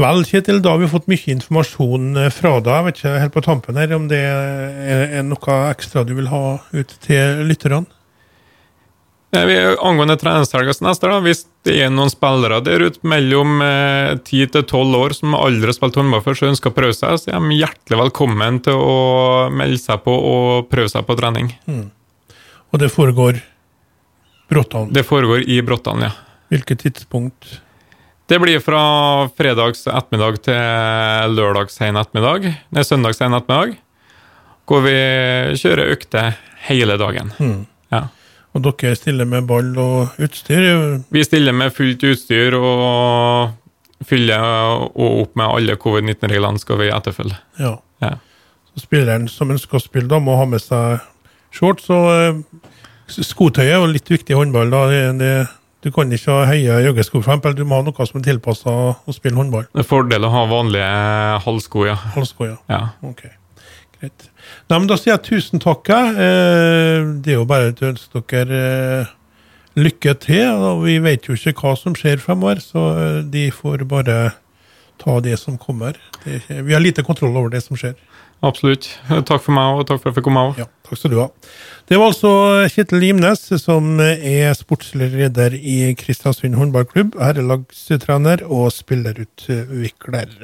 Vel, 0.00 0.24
Kjetil, 0.24 0.62
da 0.64 0.74
har 0.74 0.80
vi 0.80 0.90
fått 0.90 1.08
mye 1.10 1.34
informasjon 1.34 2.16
eh, 2.18 2.32
fra 2.34 2.56
deg. 2.58 2.72
Jeg 2.72 2.86
vet 2.86 3.00
ikke 3.00 3.14
helt 3.22 3.36
på 3.36 3.44
tampen 3.46 3.78
her 3.78 3.94
om 3.94 4.10
det 4.10 4.20
er 4.20 5.24
noe 5.26 5.62
ekstra 5.70 6.06
du 6.08 6.14
vil 6.18 6.30
ha 6.32 6.44
ut 6.72 6.94
til 7.04 7.44
lytterne? 7.46 7.84
Angående 9.30 10.16
treningshelga 10.18 10.72
neste, 10.82 11.06
da, 11.06 11.20
hvis 11.22 11.44
det 11.62 11.76
er 11.84 11.92
noen 11.94 12.10
spillere 12.10 12.58
der 12.66 12.82
ute 12.88 12.98
mellom 13.06 13.60
ti 14.26 14.40
10 14.42 14.56
til 14.56 14.64
12 14.64 14.96
år 14.98 15.14
som 15.14 15.36
aldri 15.38 15.70
har 15.70 15.76
spilt 15.76 15.98
håndball 16.00 16.24
før, 16.24 16.38
så 16.38 16.48
ønsker 16.50 16.72
å 16.72 16.74
prøve 16.74 16.96
seg, 16.96 17.14
så 17.20 17.30
er 17.30 17.38
de 17.38 17.60
hjertelig 17.60 18.00
velkommen 18.00 18.58
til 18.66 18.74
å 18.82 18.98
melde 19.54 19.78
seg 19.78 20.02
på 20.02 20.16
og 20.32 20.66
prøve 20.72 20.90
seg 20.90 21.06
på 21.06 21.18
trening. 21.20 21.52
Mm. 21.70 21.86
Og 22.74 22.82
det 22.82 22.90
foregår 22.90 23.38
Bråttan? 24.50 24.90
Det 24.90 25.06
foregår 25.06 25.46
i 25.46 25.60
Bråttan, 25.62 26.02
ja. 26.02 26.10
Hvilket 26.50 26.82
tidspunkt? 26.82 27.60
Det 28.26 28.38
blir 28.42 28.58
fra 28.62 28.82
fredags 29.38 29.84
ettermiddag 29.86 30.40
til 30.42 31.36
lørdags 31.36 31.78
sen 31.78 31.98
ettermiddag. 31.98 32.48
Nei, 32.74 32.82
søndags 32.86 33.18
sen 33.22 33.34
ettermiddag. 33.34 33.78
Hvor 34.66 34.82
vi 34.82 34.96
kjører 35.58 35.94
økter 35.94 36.34
hele 36.66 36.98
dagen. 36.98 37.30
Mm. 37.38 37.60
Og 38.50 38.64
dere 38.66 38.96
stiller 38.98 39.28
med 39.30 39.46
ball 39.46 39.70
og 39.78 40.18
utstyr? 40.22 40.98
Vi 41.14 41.22
stiller 41.26 41.54
med 41.54 41.70
fullt 41.74 42.02
utstyr 42.08 42.56
og 42.58 43.52
fyller 44.06 44.42
opp 44.90 45.36
med 45.38 45.46
alle 45.46 45.76
covid-19-reglene 45.78 46.62
skal 46.62 46.80
vi 46.80 46.90
etterfølge. 46.90 47.38
Ja. 47.60 47.76
ja. 48.02 48.16
Så 48.72 48.84
spilleren 48.86 49.28
som 49.30 49.52
ønsker 49.54 49.78
å 49.78 49.84
spille, 49.84 50.10
da 50.10 50.18
må 50.22 50.38
ha 50.40 50.48
med 50.48 50.62
seg 50.64 51.04
shorts. 51.54 51.90
og 51.92 52.42
skotøyet 53.10 53.30
Skotøy 53.30 53.64
er 53.66 53.76
jo 53.76 53.90
litt 53.90 54.10
viktig 54.10 54.34
i 54.34 54.38
håndball. 54.38 54.70
da. 54.72 54.84
Det, 54.90 55.02
det, 55.20 55.32
du 55.84 55.90
kan 55.94 56.12
ikke 56.12 56.34
ha 56.34 56.46
høye 56.50 56.80
joggesko, 56.86 57.22
for. 57.24 57.52
Du 57.56 57.64
må 57.64 57.80
ha 57.80 57.86
noe 57.86 58.06
som 58.08 58.20
er 58.20 58.26
tilpassa 58.26 58.74
å 58.94 59.16
spille 59.16 59.38
håndball. 59.38 59.68
Det 59.72 59.84
er 59.84 59.88
fordel 59.88 60.26
å 60.26 60.32
ha 60.32 60.46
vanlige 60.50 60.90
halvsko, 61.46 61.86
ja. 61.90 61.98
Halvsko, 62.16 62.50
ja. 62.50 62.58
ja. 62.72 62.82
Ok, 63.06 63.26
greit. 64.00 64.28
Nei, 64.70 64.78
men 64.78 64.88
Da 64.90 64.98
sier 64.98 65.14
jeg 65.14 65.26
tusen 65.28 65.62
takk. 65.62 65.88
Eh, 65.90 67.06
det 67.22 67.34
er 67.34 67.40
jo 67.40 67.48
bare 67.48 67.72
å 67.72 67.90
ønske 67.92 68.22
dere 68.32 68.60
eh, 68.60 69.16
lykke 69.80 70.14
til. 70.22 70.46
og 70.50 70.84
Vi 70.86 70.98
vet 71.04 71.28
jo 71.28 71.36
ikke 71.36 71.56
hva 71.60 71.76
som 71.78 71.96
skjer 71.96 72.22
fremover, 72.22 72.62
så 72.64 72.86
eh, 72.96 73.18
de 73.24 73.48
får 73.54 73.86
bare 73.90 74.20
ta 75.00 75.20
det 75.24 75.38
som 75.40 75.56
kommer. 75.56 75.96
vi 76.24 76.74
har 76.74 76.80
lite 76.80 77.02
kontroll 77.02 77.36
over 77.36 77.48
det 77.48 77.62
som 77.64 77.76
skjer. 77.76 77.94
Absolutt. 78.44 78.86
Takk 79.08 79.40
for 79.44 79.52
meg, 79.52 79.80
og 79.80 79.86
takk 79.88 80.00
for 80.00 80.08
at 80.08 80.14
jeg 80.14 80.18
fikk 80.20 80.26
komme. 80.28 80.44
Ja, 80.60 80.66
takk 80.84 81.00
skal 81.00 81.12
du 81.12 81.18
ha. 81.20 81.26
Det 81.88 81.96
var 81.96 82.12
altså 82.12 82.30
Kjetil 82.72 83.00
Limnes, 83.00 83.46
som 83.60 84.00
er 84.00 84.52
sportslig 84.56 85.10
leder 85.12 85.56
i 85.56 85.94
Kristiansund 85.96 86.56
håndballklubb, 86.56 87.16
herrelagstrener 87.20 88.44
og 88.48 88.72
spillerutvikler. 88.76 90.36